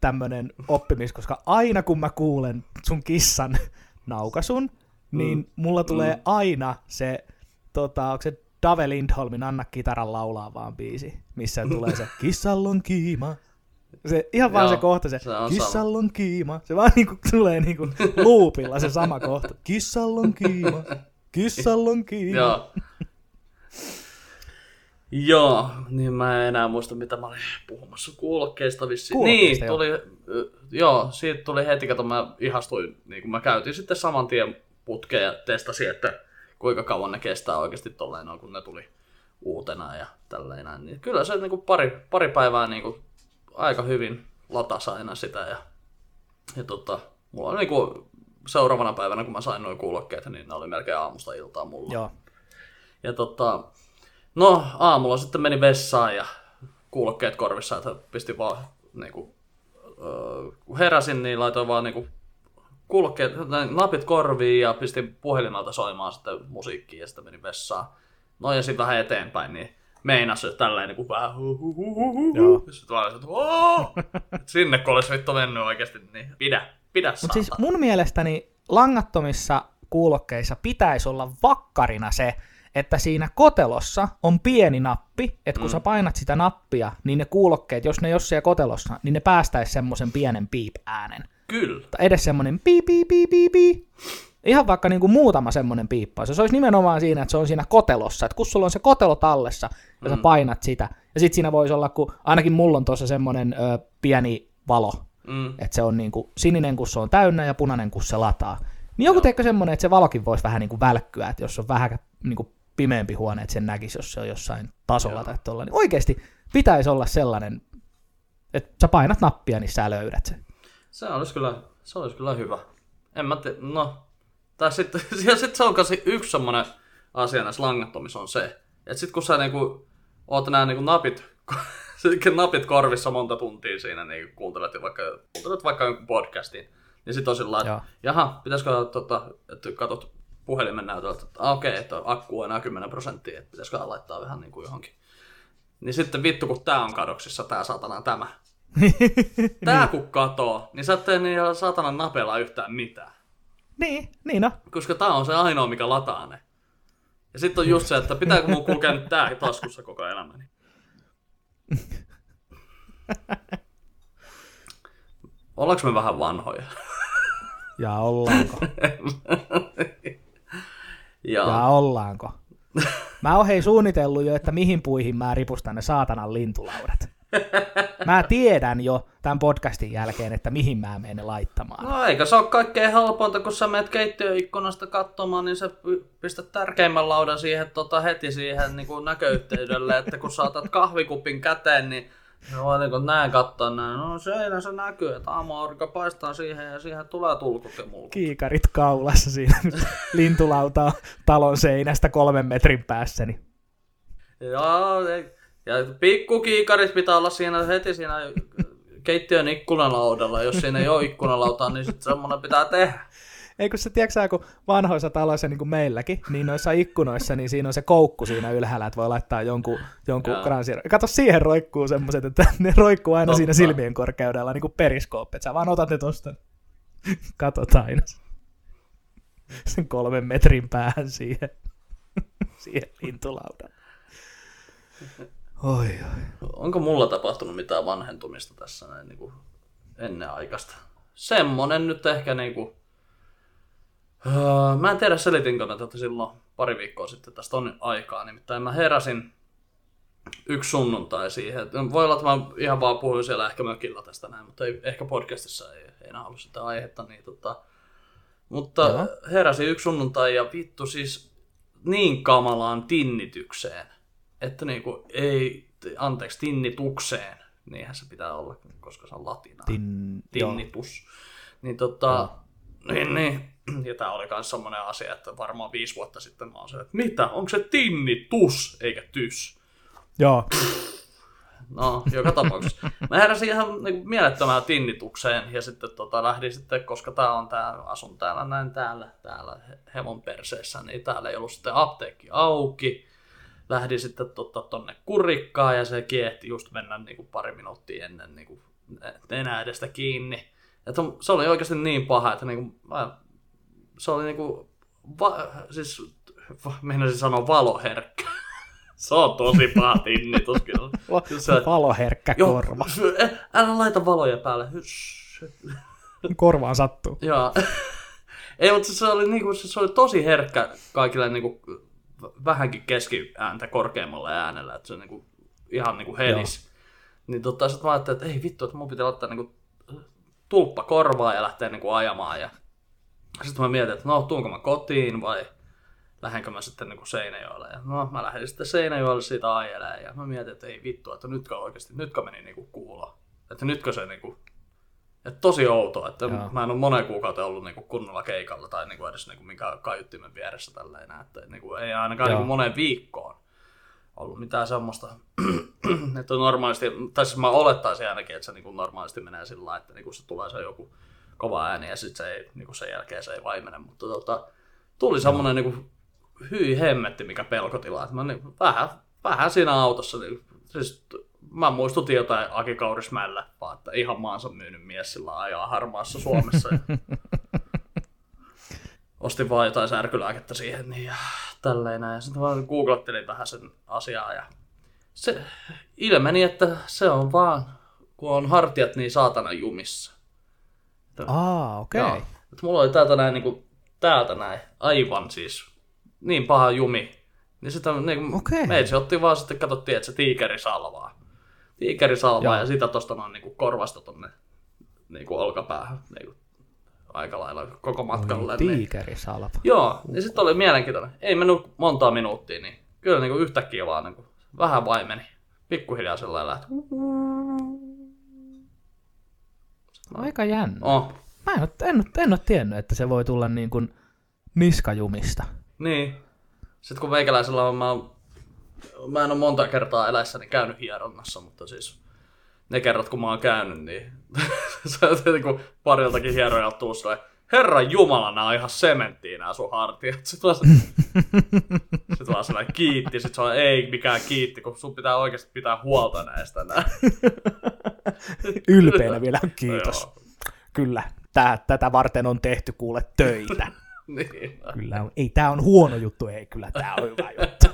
[0.00, 3.58] tämmönen oppimis, koska aina kun mä kuulen sun kissan
[4.06, 4.70] naukasun,
[5.10, 5.44] niin Mm.
[5.56, 7.24] mulla tulee aina se,
[7.72, 12.82] tota, onko se Dave Lindholmin Anna kitaran laulaa vaan biisi, missä tulee se kissalla on
[12.82, 13.36] kiima.
[14.06, 16.60] Se, ihan vaan Joo, se kohta, se, se on kissalla on kiima.
[16.64, 17.88] Se vaan niinku tulee niinku
[18.24, 19.54] loopilla se sama kohta.
[19.64, 20.82] Kissalla on kiima,
[21.32, 22.36] kissalla on kiima.
[22.36, 22.72] Joo.
[25.10, 29.16] Joo, niin mä en enää muista mitä mä olin puhumassa kuulokkeista vissiin.
[29.16, 29.90] Kuulokkeista, niin, tuli,
[30.28, 34.56] ö, joo, siitä tuli heti, kato mä ihastuin, niin kun mä käytin sitten saman tien
[34.84, 36.20] putkeen ja testasin, että
[36.58, 38.88] kuinka kauan ne kestää oikeasti tolleen kun ne tuli
[39.40, 40.86] uutena ja tälleen näin.
[40.86, 43.02] Niin kyllä se niin kuin pari, pari päivää niin kuin
[43.54, 45.56] aika hyvin latasi aina sitä ja,
[46.56, 46.98] ja tota,
[47.32, 48.10] mulla oli niin kuin
[48.48, 51.92] seuraavana päivänä, kun mä sain noin kuulokkeet, niin ne oli melkein aamusta iltaa mulla.
[51.92, 52.12] Joo.
[53.02, 53.64] Ja tota,
[54.34, 56.24] no aamulla sitten meni vessaan ja
[56.90, 58.64] kuulokkeet korvissa, että pistin vaan
[59.98, 62.15] öö, kun heräsin, niin laitoin vaan niinku kuulokkeet,
[63.50, 67.86] tai napit korviin ja pistin puhelimelta soimaan sitten musiikkia ja sitten menin vessaan.
[68.38, 72.12] No ja sitten vähän eteenpäin, niin meinas se tälleen niinku vähän hu hu hu hu
[72.12, 72.36] hu.
[72.36, 72.62] Joo.
[72.66, 73.86] Ja sitten vaan
[74.46, 80.56] sinne kun olisi vittu mennyt oikeasti, niin pidä, pidä Mutta siis mun mielestäni langattomissa kuulokkeissa
[80.62, 82.34] pitäisi olla vakkarina se,
[82.74, 85.72] että siinä kotelossa on pieni nappi, että kun mm.
[85.72, 89.72] sä painat sitä nappia, niin ne kuulokkeet, jos ne ole siellä kotelossa, niin ne päästäisi
[89.72, 91.24] semmoisen pienen piip-äänen.
[91.46, 91.86] Kyllä.
[91.90, 93.86] Tai edes semmoinen piip, piip, piip, piip, piip.
[94.44, 96.28] Ihan vaikka niinku muutama semmoinen piippaus.
[96.32, 98.26] Se olisi nimenomaan siinä, että se on siinä kotelossa.
[98.26, 99.68] Että kun sulla on se kotelo tallessa
[100.04, 103.52] ja sä painat sitä, ja sitten siinä voisi olla, kun ainakin mulla on tuossa semmoinen
[103.58, 104.92] ö, pieni valo,
[105.26, 105.54] Mm.
[105.58, 108.58] että se on niinku sininen, kun se on täynnä ja punainen, kun se lataa.
[108.96, 111.98] Niin joku teekö semmoinen, että se valokin voisi vähän niinku välkkyä, että jos on vähän
[112.24, 115.24] niinku pimeämpi huone, että sen näkisi, jos se on jossain tasolla Joo.
[115.24, 115.64] tai tuolla.
[115.64, 116.16] Niin oikeasti
[116.52, 117.62] pitäisi olla sellainen,
[118.54, 120.44] että sä painat nappia, niin sä löydät sen.
[120.96, 122.58] Se olisi kyllä, se olisi kyllä hyvä.
[123.16, 123.98] En mä te, no.
[124.56, 125.00] Tai sitten,
[125.40, 126.64] sit se on kanssa yksi semmonen
[127.14, 129.88] asia näissä langattomissa on se, että sit kun sä niinku,
[130.28, 131.24] oot nää niinku napit,
[132.36, 136.68] napit korvissa monta tuntia siinä, niin kuuntelet vaikka, kuuntelet vaikka jonkun podcastin,
[137.04, 140.12] niin sit on sillä että jaha, pitäisikö tota, että katot
[140.44, 144.20] puhelimen näytöllä, että ah, okei, okay, että akku on enää 10 prosenttia, että pitäisikö laittaa
[144.20, 144.94] vähän niin kuin johonkin.
[145.80, 148.45] Niin sitten vittu, kun tää on kadoksissa, tää satana tämä.
[149.64, 153.12] Tää kun katoo, niin sä et tee niillä satanan napeilla yhtään mitään.
[153.76, 154.52] niin, niin no.
[154.70, 156.40] Koska tää on se ainoa, mikä lataa ne.
[157.32, 160.44] Ja sitten on just se, että pitääkö mun kulkea nyt tää taskussa koko elämäni.
[165.56, 166.62] Ollaanko me vähän vanhoja?
[167.78, 168.60] Ja ollaanko?
[171.28, 172.32] Ja, Ja ollaanko?
[173.22, 177.08] Mä oon hei suunnitellut jo, että mihin puihin mä ripustan ne saatanan lintulaudat.
[178.06, 181.84] Mä tiedän jo tämän podcastin jälkeen, että mihin mä menen ne laittamaan.
[181.84, 185.70] No eikä se ole kaikkein helpointa, kun sä menet keittiöikkunasta katsomaan, niin sä
[186.20, 191.90] pistät tärkeimmän laudan siihen tota, heti siihen niin kuin näköyhteydelle, että kun saatat kahvikupin käteen,
[191.90, 192.10] niin
[192.62, 193.98] voi niin kuin näin katsoa näin.
[193.98, 198.12] No seinä se näkyy, että aamuaurinko paistaa siihen ja siihen tulee tulkut ja mulkut.
[198.12, 199.60] Kiikarit kaulassa siinä.
[200.12, 200.92] Lintulauta on
[201.26, 203.26] talon seinästä kolmen metrin päässä.
[203.26, 203.40] Niin.
[204.40, 205.35] Ei-
[205.66, 208.32] ja pikkukiikarit pitää olla siinä heti siinä
[209.04, 210.42] keittiön ikkunalaudalla.
[210.42, 213.00] Jos siinä ei ole ikkunalautaa, niin sitten semmoinen pitää tehdä.
[213.58, 217.68] Ei kun se, tiedätkö kun vanhoissa taloissa, niin kuin meilläkin, niin noissa ikkunoissa, niin siinä
[217.68, 220.42] on se koukku siinä ylhäällä, että voi laittaa jonkun, jonkun Joo.
[220.42, 220.80] kransin.
[220.90, 223.36] Kato, siihen roikkuu semmoiset, että ne roikkuu aina Totta.
[223.36, 225.36] siinä silmien korkeudella, niin kuin periskooppi.
[225.36, 226.34] Että sä vaan otat ne tosta,
[227.36, 228.02] katot aina
[229.66, 231.50] sen kolmen metrin päähän siihen,
[232.58, 233.70] siihen lintulaudan.
[235.62, 236.48] Oi, oi.
[236.52, 239.32] Onko mulla tapahtunut mitään vanhentumista tässä näin niin kuin
[239.98, 240.74] ennen aikaista?
[241.14, 242.72] Semmonen nyt ehkä niin kuin...
[244.26, 248.24] Öö, mä en tiedä selitinkö mä tätä silloin pari viikkoa sitten, tästä on aikaa.
[248.24, 249.32] Nimittäin mä heräsin
[250.48, 251.70] yksi sunnuntai siihen.
[251.92, 255.04] Voi olla, että mä ihan vaan puhuin siellä ehkä mökillä tästä näin, mutta ei, ehkä
[255.04, 257.02] podcastissa ei, ei enää ollut sitä aihetta.
[257.02, 257.62] Niin tota,
[258.48, 259.08] mutta Joo.
[259.32, 261.32] heräsin yksi sunnuntai ja vittu siis
[261.84, 263.86] niin kamalaan tinnitykseen,
[264.40, 267.36] että niinku ei, anteeksi, tinnitukseen,
[267.70, 269.66] niinhän se pitää olla, koska se on latinaa.
[269.66, 270.50] Tin, joo.
[270.50, 271.06] Tinnitus.
[271.62, 272.28] Niin tota,
[272.92, 273.50] niin, niin.
[273.84, 276.90] Ja tää oli myös semmonen asia, että varmaan viisi vuotta sitten mä oon se, että
[276.92, 279.58] mitä, onko se tinnitus eikä tys?
[280.18, 280.48] joo.
[281.70, 282.90] No, joka tapauksessa.
[283.10, 287.70] Mä heräsin ihan niin mielettömään tinnitukseen ja sitten tota, lähdin sitten, koska tää on tää,
[287.70, 293.06] asun täällä näin täällä, täällä he- hevon perseessä, niin täällä ei ollut sitten apteekki auki.
[293.68, 298.34] Lähdin sitten tota, tonne kurikkaan ja se kiehti just mennä niin kuin pari minuuttia ennen
[298.36, 298.60] niin kuin
[299.30, 300.48] enää edestä kiinni.
[300.86, 303.16] Että se oli oikeasti niin paha, että niin kuin, mä,
[303.98, 304.66] se oli niin kuin,
[305.20, 306.02] va, siis
[306.64, 308.24] va, meinasin sanoa valoherkkä.
[308.96, 310.90] Se on tosi paha tinnitus kyllä.
[311.30, 312.84] Just se- Valoherkkä Joo, korva.
[313.18, 314.68] eh, älä laita valoja päälle.
[316.36, 317.18] Korvaan sattuu.
[317.20, 317.52] Joo.
[318.58, 321.60] Ei, mutta se oli, niinku, se oli tosi herkkä kaikille niinku,
[322.44, 325.24] vähänkin keskiääntä korkeammalle äänellä, että se niinku,
[325.70, 326.70] ihan niinku helis.
[327.26, 329.54] Niin tota, sit mä ajattelin, että ei vittu, että mun pitää ottaa niinku,
[330.48, 332.40] tulppa korvaa ja lähteä niinku, ajamaan.
[332.40, 332.50] Ja...
[333.42, 335.46] Sitten mä mietin, että no, tuunko mä kotiin vai
[336.22, 337.68] lähdenkö mä sitten niinku Seinäjoelle.
[337.68, 341.28] Ja no, mä lähdin sitten Seinäjoelle siitä ajelemaan ja mä mietin, että ei vittu, että
[341.28, 343.18] nytkö oikeasti, nytkö meni niinku kuulo.
[343.50, 344.38] Että nytkö se niinku,
[345.26, 346.50] että tosi outoa, että Joo.
[346.52, 350.34] mä en ole moneen kuukauteen ollut niinku kunnolla keikalla tai niinku edes niinku minkään kaiuttimen
[350.34, 351.20] vieressä tällä enää.
[351.20, 352.38] Että niinku ei ainakaan Joo.
[352.38, 353.36] niinku moneen viikkoon
[354.16, 355.06] ollut mitään semmoista,
[356.20, 359.94] että normaalisti, tai siis mä olettaisin ainakin, että se niinku normaalisti menee sillä lailla, että
[359.94, 360.90] niinku se tulee se joku
[361.36, 364.46] kova ääni ja sitten se ei, niinku sen jälkeen se ei vaimene, mutta tota,
[364.98, 365.84] tuli semmoinen niinku
[366.50, 368.88] hyi hemmetti, mikä pelkotila, että mä niin, vähän,
[369.24, 371.06] vähän siinä autossa, niin, siis
[371.56, 376.68] mä muistutin jotain Aki Kaurismäellä, vaan että ihan maansa myynyt mies sillä ajaa harmaassa Suomessa.
[379.20, 381.14] Ostin vaan jotain särkylääkettä siihen niin ja
[381.62, 382.22] tälleen näin.
[382.22, 384.42] Sitten mä googlettelin vähän sen asiaa ja
[385.14, 385.42] se
[385.96, 387.64] ilmeni, että se on vaan,
[388.16, 390.12] kun on hartiat niin saatana jumissa.
[391.26, 392.00] Aa, okei.
[392.00, 392.16] Joo.
[392.52, 393.66] Et mulla oli täältä näin, niin kuin,
[394.00, 395.64] täältä näin, aivan siis,
[396.20, 397.10] niin paha jumi.
[397.60, 398.66] Niin sitten niin kuin, Okei.
[398.66, 401.25] meitsi otti vaan sitten, katsottiin, että se tiikeri salvaa.
[401.78, 402.54] Tiikeri salvaa Joo.
[402.60, 404.28] ja sitä tosta noin niin kuin korvasta tonne
[405.08, 406.36] niin kuin olkapäähän niin kuin,
[407.14, 408.56] aika lailla koko matkalle.
[408.56, 409.50] Niin, Tiikerisalva.
[409.64, 411.10] joo, niin sitten oli mielenkiintoinen.
[411.20, 414.26] Ei mennyt montaa minuuttia, niin kyllä niin kuin yhtäkkiä vaan niin kuin,
[414.58, 415.22] vähän vaimeni.
[415.68, 416.66] Pikkuhiljaa sellainen lähti.
[420.14, 420.78] Aika jännä.
[420.82, 421.12] Oh,
[421.46, 423.94] Mä en, oo- en, oo- en ole tiennyt, että se voi tulla niin kuin
[424.54, 425.44] niskajumista.
[425.78, 426.14] Niin.
[426.80, 428.15] Sitten kun meikäläisellä on, mä, oon-
[429.08, 432.00] mä en ole monta kertaa eläessäni käynyt hieronnassa, mutta siis
[432.68, 434.12] ne kerrat kun mä oon käynyt, niin
[434.86, 439.54] se on tietenkin kun pariltakin hierojalta tullut sellainen, Herran Jumala, nämä on ihan sementtiä nämä
[439.54, 440.26] sun hartiat.
[440.26, 440.64] Sitten vaan, se,
[442.18, 445.82] sit vaan sellainen kiitti, sitten se on ei mikään kiitti, kun sun pitää oikeasti pitää
[445.82, 446.64] huolta näistä.
[446.64, 446.84] Nää.
[448.68, 450.02] Ylpeänä vielä kiitos.
[450.02, 450.14] Joo.
[450.72, 451.02] Kyllä,
[451.32, 453.66] tää, tätä varten on tehty kuule töitä.
[454.06, 454.60] Niin.
[454.74, 457.65] Kyllä ei tää on huono juttu, ei kyllä tää on hyvä juttu.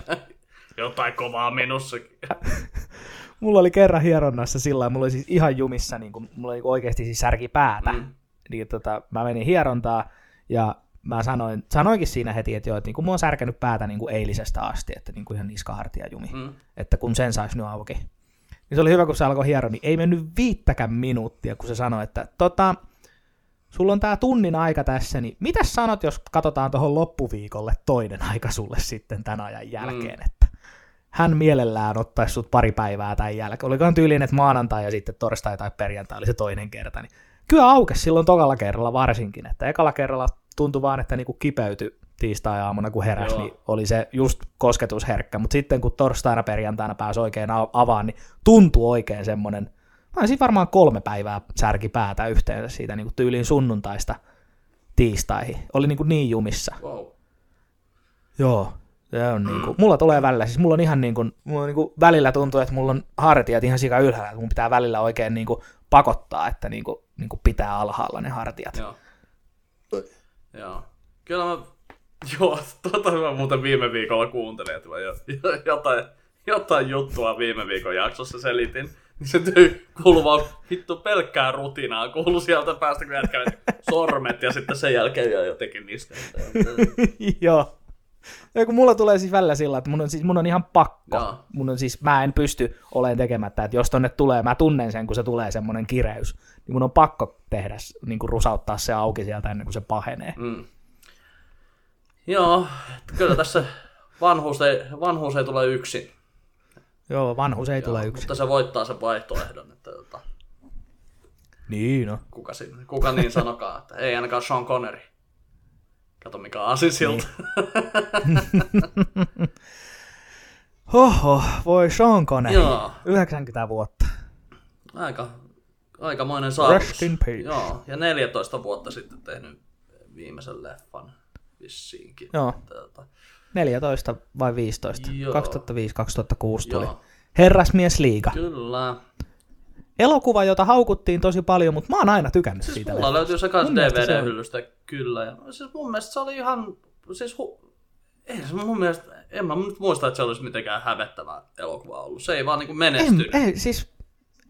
[0.82, 2.18] Jotain kovaa minussakin.
[3.40, 7.04] Mulla oli kerran hieronnassa sillä mulla oli siis ihan jumissa, niin kuin, mulla oli oikeasti
[7.04, 7.92] siis särki päätä.
[7.92, 8.06] Mm.
[8.50, 10.08] Niin tota, mä menin hierontaa
[10.48, 13.86] ja mä sanoin, sanoinkin siinä heti, että joo, että niin kuin, mä oon särkenyt päätä
[13.86, 16.52] niin kuin eilisestä asti, että niin kuin ihan niskahartia jumi, mm.
[16.76, 17.92] että kun sen saisi nyt auki.
[17.92, 21.74] Niin se oli hyvä, kun se alkoi hieron, niin ei mennyt viittäkään minuuttia, kun se
[21.74, 22.74] sanoi, että tota,
[23.70, 28.50] sulla on tää tunnin aika tässä, niin mitä sanot, jos katsotaan tuohon loppuviikolle toinen aika
[28.50, 30.26] sulle sitten tämän ajan jälkeen, mm.
[30.26, 30.41] että
[31.12, 33.68] hän mielellään ottaisi sut pari päivää tämän jälkeen.
[33.68, 37.02] Olikohan tyyliin, että maanantai ja sitten torstai tai perjantai oli se toinen kerta.
[37.02, 37.10] Niin
[37.48, 42.90] kyllä aukesi silloin tokalla kerralla varsinkin, että ekalla kerralla tuntui vaan, että niinku kipeytyi tiistai-aamuna,
[42.90, 43.42] kun heräsi, Joo.
[43.42, 48.90] niin oli se just kosketusherkkä, mutta sitten kun torstaina perjantaina pääsi oikein avaan, niin tuntui
[48.90, 49.70] oikein semmoinen,
[50.16, 54.14] mä olisin varmaan kolme päivää särki päätä yhteensä siitä niin kuin tyyliin sunnuntaista
[54.96, 55.56] tiistaihin.
[55.72, 56.74] Oli niin, kuin niin jumissa.
[56.82, 57.06] Wow.
[58.38, 58.72] Joo,
[59.12, 61.66] se on niin kuin, mulla tulee välillä, siis mulla on ihan niin kuin, mulla on
[61.66, 65.00] niin kuin, välillä tuntuu, että mulla on hartiat ihan sika ylhäällä, että mun pitää välillä
[65.00, 65.60] oikein niin kuin
[65.90, 68.76] pakottaa, että niin kuin, niin kuin pitää alhaalla ne hartiat.
[68.76, 68.94] Joo.
[70.58, 70.82] Joo.
[71.24, 71.58] Kyllä mä...
[72.40, 72.58] Joo,
[72.92, 76.04] tota mä muuten viime viikolla kuuntelin, että mä jo, jo, jotain,
[76.46, 78.90] jotain juttua viime viikon jaksossa selitin.
[79.18, 82.08] Niin se tyy kuuluu vaan vittu pelkkää rutinaa.
[82.08, 83.44] Kuulu sieltä päästä, kun jätkä
[83.90, 86.14] sormet ja sitten sen jälkeen jo jotenkin niistä.
[87.40, 87.81] Joo.
[88.54, 91.16] Ja kun mulla tulee siis välillä sillä, että mun on, siis, mun on ihan pakko.
[91.16, 91.44] Joo.
[91.52, 95.06] Mun on siis, mä en pysty olemaan tekemättä, että jos tonne tulee, mä tunnen sen,
[95.06, 96.34] kun se tulee semmoinen kireys,
[96.66, 97.76] niin mun on pakko tehdä,
[98.06, 100.34] niin kuin rusauttaa se auki sieltä ennen kuin se pahenee.
[100.36, 100.64] Mm.
[102.26, 102.66] Joo,
[103.18, 103.64] kyllä tässä
[104.20, 106.10] vanhuus ei, vanhuus ei tule yksin.
[107.10, 108.22] Joo, vanhuus ei tule Joo, yksin.
[108.22, 110.20] Mutta se voittaa sen vaihtoehdon, että tota,
[111.68, 112.18] Niin no.
[112.30, 112.52] kuka,
[112.86, 115.00] kuka niin sanokaa, että ei ainakaan Sean Connery.
[116.24, 117.26] Kato mikä asisilta.
[118.24, 118.62] Niin.
[120.92, 122.54] Hoho, voi Sean Connery.
[122.54, 122.90] Joo.
[123.04, 124.06] 90 vuotta.
[124.94, 125.28] Aika,
[126.00, 126.88] aikamoinen saavutus.
[126.88, 127.42] Rest in peace.
[127.42, 129.60] Joo, ja 14 vuotta sitten tehnyt
[130.14, 131.12] viimeisen leffan
[131.60, 132.28] vissiinkin.
[132.32, 132.54] Joo.
[132.66, 133.06] Tota,
[133.54, 135.10] 14 vai 15?
[135.12, 135.34] Joo.
[135.34, 135.38] 2005-2006
[136.70, 136.84] tuli.
[136.84, 137.00] Joo.
[137.38, 138.30] Herrasmies liiga.
[138.30, 138.96] kyllä.
[139.98, 142.92] Elokuva, jota haukuttiin tosi paljon, mutta mä oon aina tykännyt Siis siitä.
[142.92, 145.24] mulla löytyy se kans mielestä se DVD-hyllystä, kyllä.
[145.24, 146.76] Ja, siis mun mielestä se oli ihan,
[147.12, 147.60] siis hu,
[148.26, 152.22] ei se mun mielestä, en mä nyt muista, että se olisi mitenkään hävettävä elokuva ollut.
[152.22, 153.34] Se ei vaan niinku menestynyt.
[153.34, 153.92] En, ei, siis,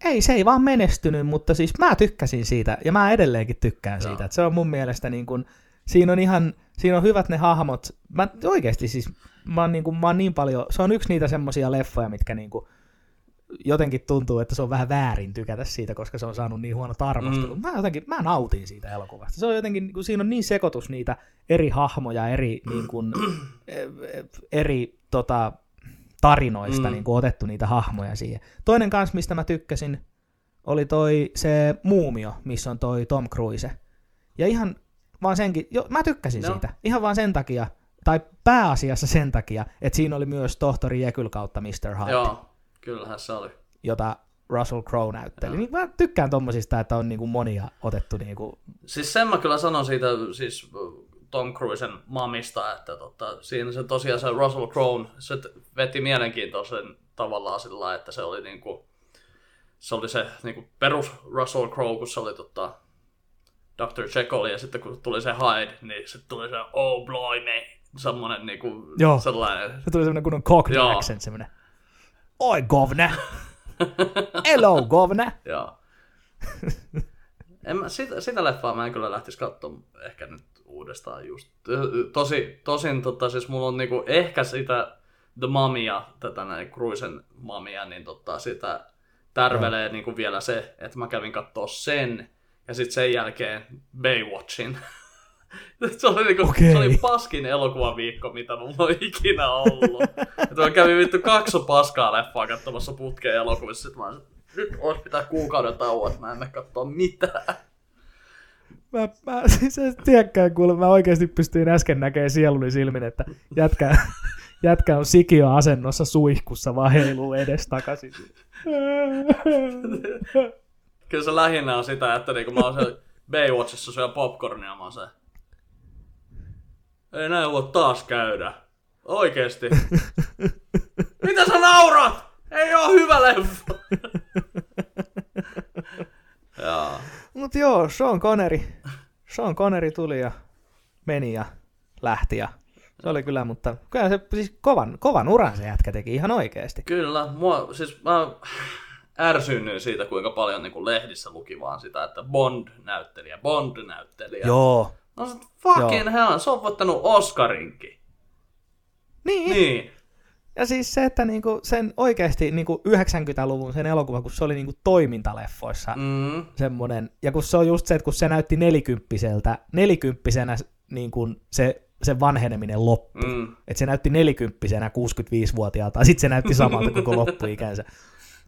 [0.05, 4.09] ei, se ei vaan menestynyt, mutta siis mä tykkäsin siitä, ja mä edelleenkin tykkään Joo.
[4.11, 4.24] siitä.
[4.24, 5.47] Että se on mun mielestä niin kuin,
[5.86, 7.86] siinä on ihan, siinä on hyvät ne hahmot.
[8.09, 9.11] Mä oikeasti siis,
[9.45, 12.34] mä oon niin, kuin, mä oon niin paljon, se on yksi niitä semmosia leffoja, mitkä
[12.34, 12.66] niin kuin,
[13.64, 17.03] jotenkin tuntuu, että se on vähän väärin tykätä siitä, koska se on saanut niin huonot
[17.03, 17.59] arvostelut.
[17.59, 17.62] Mm.
[17.62, 19.40] Mä, jotenkin, mä nautin siitä elokuvasta.
[19.40, 21.16] Se on jotenkin, niin kuin, siinä on niin sekoitus niitä
[21.48, 23.12] eri hahmoja, eri, niin kuin,
[24.53, 25.53] eri tota,
[26.20, 26.92] tarinoista mm.
[26.92, 28.40] niin kuin, otettu niitä hahmoja siihen.
[28.64, 30.05] Toinen kans, mistä mä tykkäsin,
[30.66, 33.70] oli toi se Muumio, missä on toi Tom Cruise.
[34.38, 34.76] Ja ihan
[35.22, 36.53] vaan senkin, jo, mä tykkäsin Joo.
[36.53, 36.74] siitä.
[36.84, 37.66] Ihan vaan sen takia,
[38.05, 41.96] tai pääasiassa sen takia, että siinä oli myös tohtori Jekyll kautta Mr.
[41.98, 42.51] Hyde Joo,
[42.84, 43.50] kyllähän se oli.
[43.82, 44.16] jota
[44.48, 45.56] Russell Crowe näytteli.
[45.56, 48.58] Niin mä tykkään tommosista, että on niinku monia otettu niinku...
[48.86, 50.70] Siis sen mä kyllä sanon siitä siis
[51.30, 55.38] Tom Cruisen mamista, että tota, siinä se tosiaan se Russell Crowe, se
[55.76, 58.86] veti mielenkiintoisen tavallaan sillä että se oli niinku,
[59.78, 62.74] se oli se niinku perus Russell Crowe, kun se oli tota,
[63.78, 64.18] Dr.
[64.18, 67.62] Jekyll ja sitten kun tuli se Hyde, niin sitten tuli se oh blimey,
[67.96, 68.68] semmonen niinku
[68.98, 69.18] Joo.
[69.18, 71.61] sellainen, Se tuli semmonen kunnon cockney accent, semmonen...
[72.38, 73.10] Oi, govne!
[74.44, 75.32] Hello, govne!
[75.44, 75.78] joo.
[77.64, 81.48] En mä, sitä, sitä leffaa mä en kyllä lähtisi katsomaan ehkä nyt uudestaan just.
[82.12, 84.96] Tosi, tosin tota, siis mulla on niinku ehkä sitä
[85.38, 88.86] The Mumia, tätä näin Cruisen Mumia, niin tota, sitä
[89.34, 92.30] tärvelee niinku vielä se, että mä kävin kattoo sen
[92.68, 93.66] ja sitten sen jälkeen
[94.02, 94.78] Baywatchin.
[95.98, 100.03] se, oli niinku, se oli paskin elokuvaviikko, mitä mulla on ikinä ollut.
[100.57, 103.82] mä kävin vittu kaksi paskaa leffaa katsomassa putkeen elokuvissa.
[103.82, 104.22] Sitten mä olin,
[104.57, 107.55] nyt olisi pitää kuukauden tauon, että mä en mene katsoa mitään.
[108.92, 113.24] Mä, mä siis en tiedäkään, kuule, mä oikeasti pystyin äsken näkemään sieluni silmin, että
[113.57, 113.96] jätkä,
[114.62, 118.12] jätkä on sikio-asennossa suihkussa, vaan heiluu edes takaisin.
[121.09, 122.96] Kyllä se lähinnä on sitä, että niinku mä oon se
[123.30, 125.21] Baywatchissa syö popcornia, mä oon se.
[127.12, 128.52] Ei näin voi taas käydä.
[129.04, 129.70] Oikeesti.
[131.26, 132.24] Mitä sä naurat?
[132.50, 133.74] Ei oo hyvä leffa.
[137.34, 138.60] Mut joo, Sean Connery,
[139.28, 140.32] Sean Connery tuli ja
[141.06, 141.44] meni ja
[142.02, 142.48] lähti ja
[143.02, 146.82] se oli kyllä, mutta kyllä se siis kovan, kovan uran se jätkä teki ihan oikeesti.
[146.82, 148.34] Kyllä, mua, siis mä
[149.18, 154.46] ärsyynnyin siitä, kuinka paljon niin kuin lehdissä luki vaan sitä, että Bond-näyttelijä, Bond-näyttelijä.
[154.46, 154.92] Joo.
[155.16, 157.98] No se fucking hell, se on voittanut Oscarinkin.
[159.24, 159.50] Niin.
[159.50, 159.90] Niin.
[160.56, 164.72] Ja siis se, että niinku sen oikeasti niinku 90-luvun sen elokuva, kun se oli niinku
[164.84, 166.44] toimintaleffoissa Mm.
[166.56, 170.56] semmoinen, ja kun se on just se, että kun se näytti nelikymppiseltä, nelikymppisenä
[170.90, 173.18] niin kuin se, se vanheneminen loppu.
[173.18, 173.56] Mm.
[173.68, 177.84] Että se näytti nelikymppisenä 65-vuotiaalta, ja sitten se näytti samalta koko loppuikänsä.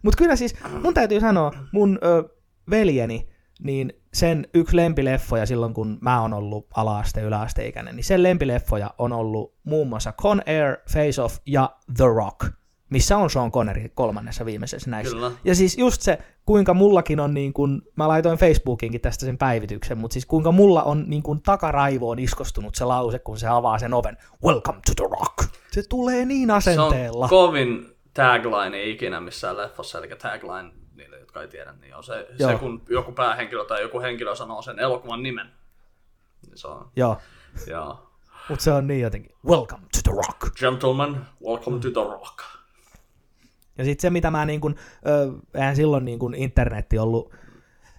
[0.02, 2.28] Mutta kyllä siis, mun täytyy sanoa, mun ö,
[2.70, 3.28] veljeni,
[3.62, 9.12] niin sen yksi lempileffoja silloin, kun mä oon ollut ala-aste, yläasteikäinen, niin sen lempileffoja on
[9.12, 12.46] ollut muun muassa Con Air, Face Off ja The Rock,
[12.90, 15.14] missä on Sean Connery kolmannessa viimeisessä näissä.
[15.14, 15.30] Kyllä.
[15.44, 19.98] Ja siis just se, kuinka mullakin on niin kuin, mä laitoin Facebookiinkin tästä sen päivityksen,
[19.98, 23.94] mutta siis kuinka mulla on niin kuin takaraivoon iskostunut se lause, kun se avaa sen
[23.94, 25.54] oven, Welcome to the Rock.
[25.70, 27.28] Se tulee niin Se on asenteella.
[27.28, 32.42] kovin tagline ikinä missään leffassa, eli tagline niille, jotka ei tiedä, niin on se, se
[32.42, 32.58] Joo.
[32.58, 35.46] kun joku päähenkilö tai joku henkilö sanoo sen elokuvan nimen.
[36.46, 37.16] Niin se on, Joo,
[37.66, 37.96] ja
[38.48, 40.56] mutta se on niin jotenkin, Welcome to the Rock.
[40.58, 42.38] gentlemen, welcome to the rock.
[43.78, 44.76] Ja sitten se, mitä mä niin kuin,
[45.06, 47.34] ö, eihän silloin niin kuin internetti ollut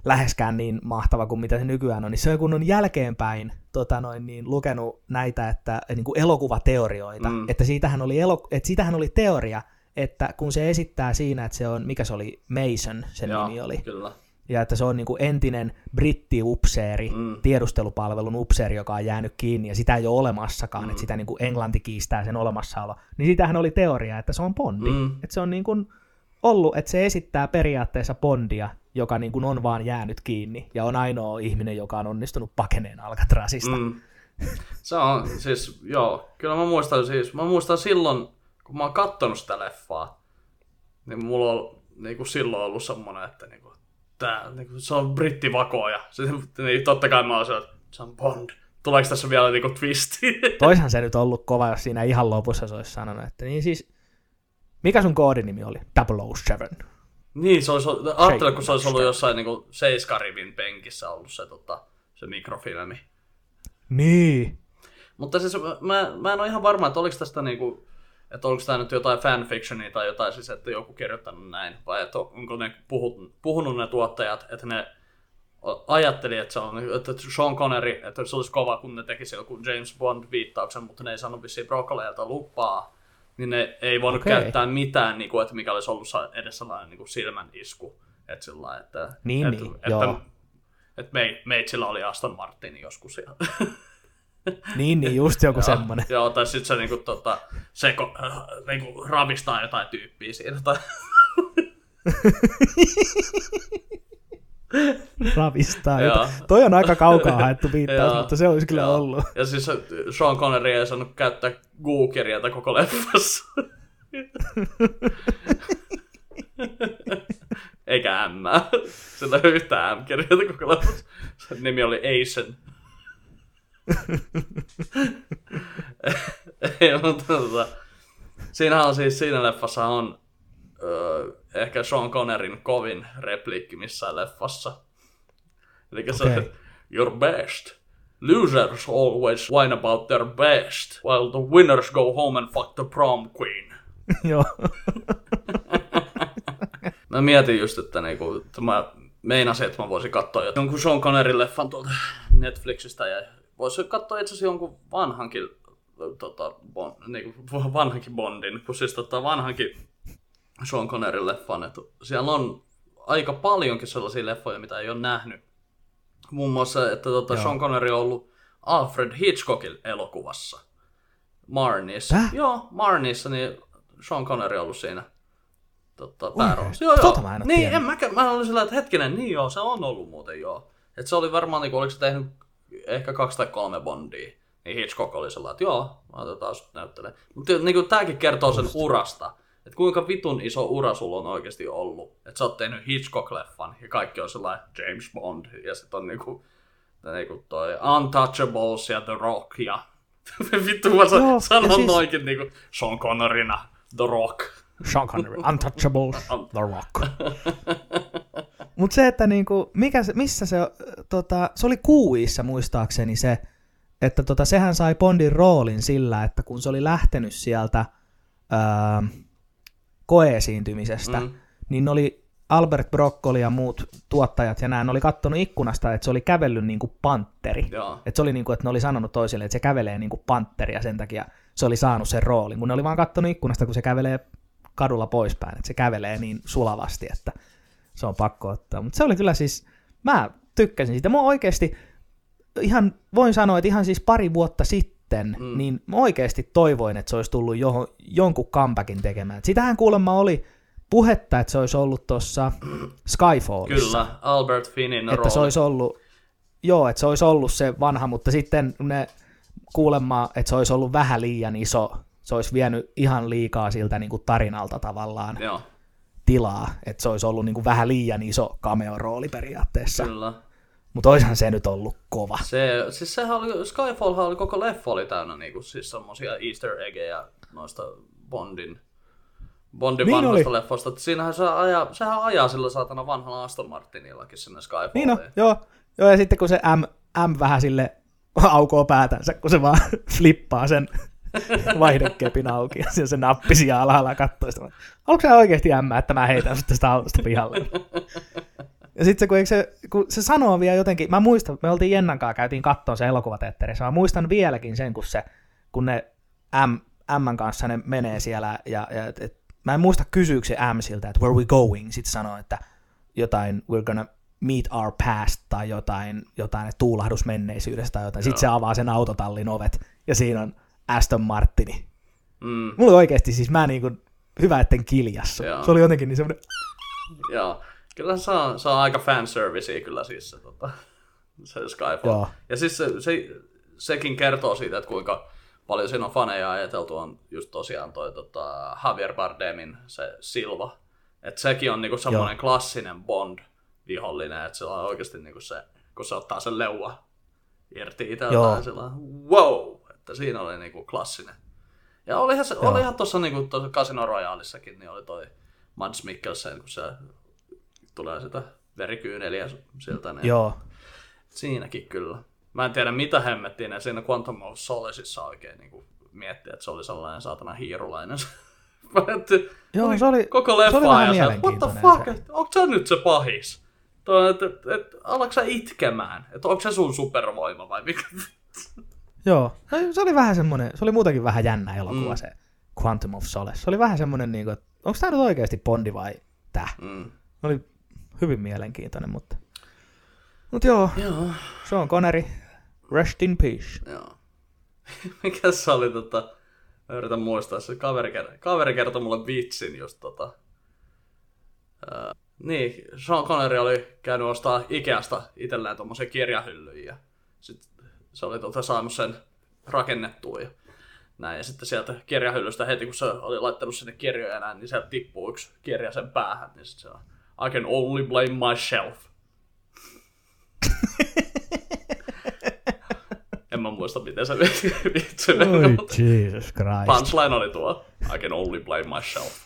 [0.06, 4.02] läheskään niin mahtava kuin mitä se nykyään on, niin se on kun on jälkeenpäin tota
[4.02, 7.50] noin, niin, lukenut näitä että, niin kuin elokuvateorioita, mm.
[7.50, 9.62] että, siitähän oli elo, että siitähän oli teoria,
[9.98, 13.62] että kun se esittää siinä, että se on, mikä se oli, Mason sen Joo, nimi
[13.62, 14.12] oli, kyllä.
[14.50, 17.42] ja että se on niin kuin entinen brittiupseeri, Mm.
[17.42, 20.90] tiedustelupalvelun upseeri, joka on jäänyt kiinni, ja sitä ei ole olemassakaan, Mm.
[20.90, 24.56] että sitä niin kuin Englanti kiistää sen olemassaolo, niin sitähän oli teoria, että se on
[24.56, 24.90] Bondi.
[24.90, 25.06] Mm.
[25.24, 25.88] Että se on niin kuin
[26.44, 30.96] ollut, että se esittää periaatteessa Bondia, joka niin kuin on vaan jäänyt kiinni, ja on
[30.96, 33.76] ainoa ihminen, joka on onnistunut pakeneen Alcatrazista.
[33.78, 33.96] Mm.
[34.74, 38.28] Se on siis, joo, kyllä mä muistan siis, mä muistan silloin,
[38.66, 40.22] kun mä oon kattonut sitä leffaa,
[41.06, 43.76] niin mulla on niin kuin silloin ollut semmonen, että niin kuin,
[44.18, 46.00] tää, niin kuin, se on brittivakoja.
[46.10, 48.50] Sitten, niin totta kai mä oon se, että se on Bond.
[48.84, 50.42] Tuleeko tässä vielä niin kuin twisti?
[50.60, 53.94] Toishan se nyt ollut kova, jos siinä ihan lopussa se olisi sanonut, että niin siis,
[54.84, 55.80] mikä sun koodinimi oli?
[56.36, 56.70] 007.
[57.34, 61.46] niin, se olisi, ajattele, kun se olisi ollut jossain niin kuin Seiskarivin penkissä ollut se,
[61.46, 61.84] tota,
[62.16, 63.00] se mikrofilmi.
[63.90, 64.60] Niin.
[65.18, 67.88] Mutta siis mä, mä en ole ihan varma, että oliko tästä niinku,
[68.36, 72.20] että oliko tämä nyt jotain fanfictionia tai jotain siis, että joku kirjoittanut näin, vai että
[72.20, 74.88] onko ne puhut, puhunut ne tuottajat, että ne
[75.88, 79.60] ajatteli, että se on, että Sean Connery, että se olisi kova, kun ne tekisi joku
[79.66, 82.98] James Bond-viittauksen, mutta ne ei saanut vissiin Broccolialta lupaa,
[83.38, 84.34] niin ne ei voinut Okei.
[84.34, 88.00] käyttää mitään, niin kuin, että mikä olisi ollut edes sellainen niin kuin silmän isku.
[88.28, 90.22] Että sillä että, Niin, että, niin, että, joo.
[90.98, 93.18] että me, meitsillä oli Aston Martin joskus.
[93.18, 93.36] Ja,
[94.76, 96.06] Niin, niin just joku Joo, semmonen.
[96.10, 97.38] Joo, tai sitten se niinku, tota,
[97.74, 98.32] seko, äh,
[98.68, 100.58] niinku, ravistaa jotain tyyppiä siinä.
[100.64, 100.76] Tai,
[105.36, 106.02] Ravistaa.
[106.02, 106.16] Joo.
[106.16, 106.30] Jota.
[106.48, 108.96] Toi on aika kaukaa haettu viittaus, mutta se olisi kyllä joo.
[108.96, 109.24] ollut.
[109.36, 109.84] Ja siis se-
[110.18, 111.52] Sean Connery ei saanut käyttää
[111.84, 113.44] Goo-kirjainta koko leffassa.
[117.88, 118.44] Eikä M.
[118.90, 121.06] Sillä yhtään M-kirjainta koko leffassa.
[121.48, 122.46] Sen nimi oli Asian.
[126.82, 127.68] Ei, mutta tota,
[128.52, 130.20] siinähän on siis, siinä leffassa on
[130.84, 134.82] öö, ehkä Sean Connerin kovin repliikki missään leffassa.
[135.92, 136.38] Eli se Okei.
[136.38, 136.46] on,
[136.90, 137.76] your best.
[138.22, 143.30] Losers always whine about their best, while the winners go home and fuck the prom
[143.40, 143.76] queen.
[144.32, 144.46] Joo.
[147.10, 151.38] Mä mietin just, että, niinku, että mä meinasin, että mä voisin katsoa jonkun Sean Connerin
[151.38, 151.90] leffan tuolta
[152.32, 153.22] Netflixistä ja
[153.58, 155.50] voisin katsoa itse asiassa jonkun vanhankin,
[156.20, 157.34] tota, bon, niinku,
[157.74, 159.88] vanhankin Bondin, kun siis tota, vanhankin
[160.64, 161.64] Sean Connerin leffan.
[161.64, 162.64] Että siellä on
[163.08, 165.44] aika paljonkin sellaisia leffoja, mitä ei ole nähnyt.
[166.32, 167.44] Muun muassa, että tota, Joo.
[167.44, 168.32] Sean Connery on ollut
[168.62, 170.60] Alfred Hitchcockin elokuvassa.
[171.48, 172.16] Marniissa.
[172.16, 172.34] Täh?
[172.34, 173.58] Joo, Marniissa, niin
[174.08, 175.04] Sean Connery on ollut siinä
[175.96, 176.86] tota, pääroolissa.
[176.86, 177.02] Joo, joo.
[177.02, 177.82] Tota mä en niin, tiennyt.
[177.82, 180.72] en mäkään, mä olin sillä, että hetkinen, niin joo, se on ollut muuten joo.
[180.98, 182.28] Et se oli varmaan, niin oliko se tehnyt
[182.88, 184.30] ehkä kaksi tai kolme Bondia.
[184.66, 187.14] Niin Hitchcock oli sellainen, että joo, mä otetaan sut näyttelee.
[187.36, 189.34] Mutta niin tääkin kertoo sen urasta.
[189.66, 192.12] Että kuinka vitun iso ura sulla on oikeasti ollut.
[192.26, 195.46] Että sä oot tehnyt Hitchcock-leffan ja kaikki on sellainen James Bond.
[195.64, 196.46] Ja sit on niinku
[197.14, 199.80] niin kuin toi Untouchables ja The Rock ja
[200.66, 203.60] vittu mä Joo, ja sanon siis- noinkin niinku Sean Connorina
[203.98, 204.40] The Rock.
[204.92, 206.96] Sean Connery, Untouchables, The Rock.
[208.76, 210.58] Mutta se, että niinku, mikä se, missä se,
[211.10, 213.38] tota, se oli kuuissa muistaakseni se,
[214.02, 217.86] että tota, sehän sai Bondin roolin sillä, että kun se oli lähtenyt sieltä
[218.54, 219.08] öö,
[220.06, 221.34] koeesiintymisestä, mm.
[221.70, 226.22] Niin oli Albert Broccoli ja muut tuottajat ja nämä oli kattonut ikkunasta, että se oli
[226.22, 227.68] kävellyt niin kuin pantteri.
[227.72, 228.02] Joo.
[228.06, 230.24] Että se oli niin kuin, että ne oli sanonut toisille, että se kävelee niin kuin
[230.28, 232.60] pantteri ja sen takia se oli saanut sen roolin.
[232.60, 234.20] Kun ne oli vaan kattonut ikkunasta, kun se kävelee
[234.76, 237.32] kadulla poispäin, että se kävelee niin sulavasti, että
[237.96, 238.82] se on pakko ottaa.
[238.82, 239.66] Mutta se oli kyllä siis,
[240.04, 241.10] mä tykkäsin siitä.
[241.10, 241.76] Mä oikeasti,
[242.62, 245.58] ihan, voin sanoa, että ihan siis pari vuotta sitten, mm.
[245.58, 249.38] niin mä oikeasti toivoin, että se olisi tullut johon, jonkun comebackin tekemään.
[249.38, 250.46] Et Sitähän kuulemma oli
[250.90, 252.52] puhetta, että se olisi ollut tuossa
[253.08, 255.32] Skyfallissa Kyllä, Albert Finnin että rooli.
[255.32, 255.98] se olisi ollut,
[256.64, 259.08] joo, että se olisi ollut se vanha, mutta sitten ne
[259.74, 261.92] kuulemma, että se olisi ollut vähän liian iso,
[262.24, 265.62] se olisi vienyt ihan liikaa siltä niin kuin tarinalta tavallaan Joo,
[266.26, 270.04] tilaa, että se olisi ollut niin kuin vähän liian iso cameo-rooli periaatteessa.
[270.04, 270.34] kyllä.
[270.94, 272.38] Mutta olisihan se nyt ollut kova.
[272.44, 277.24] Se, siis sehän oli, Skyfallhan oli koko leffa oli täynnä niinku, siis semmosia easter eggejä
[277.54, 277.84] noista
[278.30, 278.80] Bondin,
[279.78, 280.58] Bondin Niin vanhoista oli.
[280.58, 280.92] leffoista.
[280.98, 284.92] Siinähän se ajaa, sehän ajaa sillä saatana vanhalla Aston Martinillakin sinne Skyfalliin.
[284.94, 285.56] Niin no, joo.
[285.98, 286.82] joo, ja sitten kun se M,
[287.28, 287.96] M vähän sille
[288.44, 289.80] aukoo päätänsä, kun se vaan
[290.18, 290.88] flippaa sen
[291.80, 294.66] vaihdekepin auki ja se nappi siellä alhaalla katsoo sitä.
[295.08, 297.58] Onko se oikeasti M, että mä heitän sut tästä autosta pihalle?
[298.96, 302.20] Ja sitten se, kun, se, kun se sanoo vielä jotenkin, mä muistan, me oltiin Jennan
[302.20, 305.24] kanssa, käytiin kattoon se elokuvateatterissa, mä muistan vieläkin sen, kun, se,
[305.72, 306.06] kun ne
[306.68, 306.74] M,
[307.20, 310.80] M kanssa ne menee siellä, ja, ja et, et, mä en muista kysyykö se M
[310.80, 312.58] siltä, että where we going, sitten sanoo, että
[313.16, 314.06] jotain, we're gonna
[314.40, 318.24] meet our past, tai jotain, jotain että tuulahdus menneisyydestä tai jotain.
[318.24, 320.56] Sitten se avaa sen autotallin ovet, ja siinä on
[320.88, 321.86] Aston Martini.
[322.40, 324.02] Mm, Mulla oikeasti siis mä niin kuin,
[324.42, 325.46] hyvä etten kiljassut.
[325.46, 325.64] Joo.
[325.64, 326.44] Se oli jotenkin niin semmoinen,
[327.34, 327.62] joo.
[327.96, 330.70] Kyllä se on, se on aika fanservicea kyllä siis se, tota,
[331.44, 332.00] se Skyfall.
[332.04, 332.28] Joo.
[332.50, 333.30] Ja siis se, se,
[333.78, 335.32] sekin kertoo siitä, että kuinka
[335.68, 340.78] paljon siinä on faneja ajateltu on just tosiaan toi tota, Javier Bardemin se Silva.
[341.24, 345.64] Että sekin on niinku semmoinen klassinen Bond-vihollinen, että se on oikeasti niinku se,
[345.96, 347.04] kun se ottaa sen leua
[347.76, 348.14] irti Joo.
[348.14, 348.92] itseltään, sillä on,
[349.30, 349.75] wow,
[350.06, 351.36] että siinä oli niinku klassinen.
[352.06, 352.72] Ja olihan, se, Joo.
[352.72, 355.26] olihan tuossa niinku, tuossa Casino Royaleissakin, niin oli toi
[355.76, 356.82] Mads Mikkelsen, kun se
[357.96, 358.44] tulee sitä
[358.78, 359.50] verikyyneliä
[359.80, 360.14] sieltä.
[360.14, 360.58] Niin joo.
[361.30, 362.18] Siinäkin kyllä.
[362.54, 366.72] Mä en tiedä mitä hemmettiin ne siinä Quantum of Solaceissa oikein niin miettiä, että se
[366.72, 368.18] oli sellainen saatana hiirulainen.
[369.74, 372.24] Joo, se oli, koko se oli leffa vähän se, what the fuck, se.
[372.30, 373.66] onko sä nyt se pahis?
[374.04, 376.28] Toi, että, et, et, alatko sä itkemään?
[376.36, 378.02] Että onko se sun supervoima vai mikä?
[379.26, 382.16] Joo, No, se oli vähän semmoinen, se oli muutenkin vähän jännä elokuva Mm.
[382.18, 382.32] se
[382.84, 383.58] Quantum of Solace.
[383.60, 386.14] Se oli vähän semmoinen, niin kuin, että onko tämä nyt oikeasti Bondi vai
[386.54, 386.70] tää?
[386.82, 387.12] Mm.
[387.42, 387.60] Se oli
[388.22, 389.36] hyvin mielenkiintoinen, mutta...
[390.52, 391.28] Mutta joo, Joo,
[391.70, 392.24] Sean Connery,
[392.92, 393.92] rest in peace.
[393.92, 394.18] joo.
[395.24, 396.36] Mikä se oli tota,
[396.90, 400.34] mä yritän muistaa, se kaveri, kaveri kertoi mulle vitsin just tota,
[401.92, 402.74] ää, niin,
[403.06, 406.98] Sean Connery oli käynyt ostaa Ikeasta itselleen tommosen kirjahyllyjä ja
[407.42, 407.70] sit
[408.16, 409.16] se oli tota saanut sen
[409.66, 410.50] rakennettua ja
[411.18, 411.38] näin.
[411.38, 415.30] Ja sitten sieltä kirjahyllystä heti, kun se oli laittanut sinne kirjoja näin, niin sieltä tippuu
[415.30, 417.00] yksi kirja sen päähän, niin sit se on,
[417.48, 419.06] I can only blame myself.
[423.52, 424.38] en mä muista, miten se
[424.94, 426.86] vitsi meni, Jesus Christ.
[426.86, 427.86] punchline oli tuo,
[428.16, 429.34] I can only blame myself.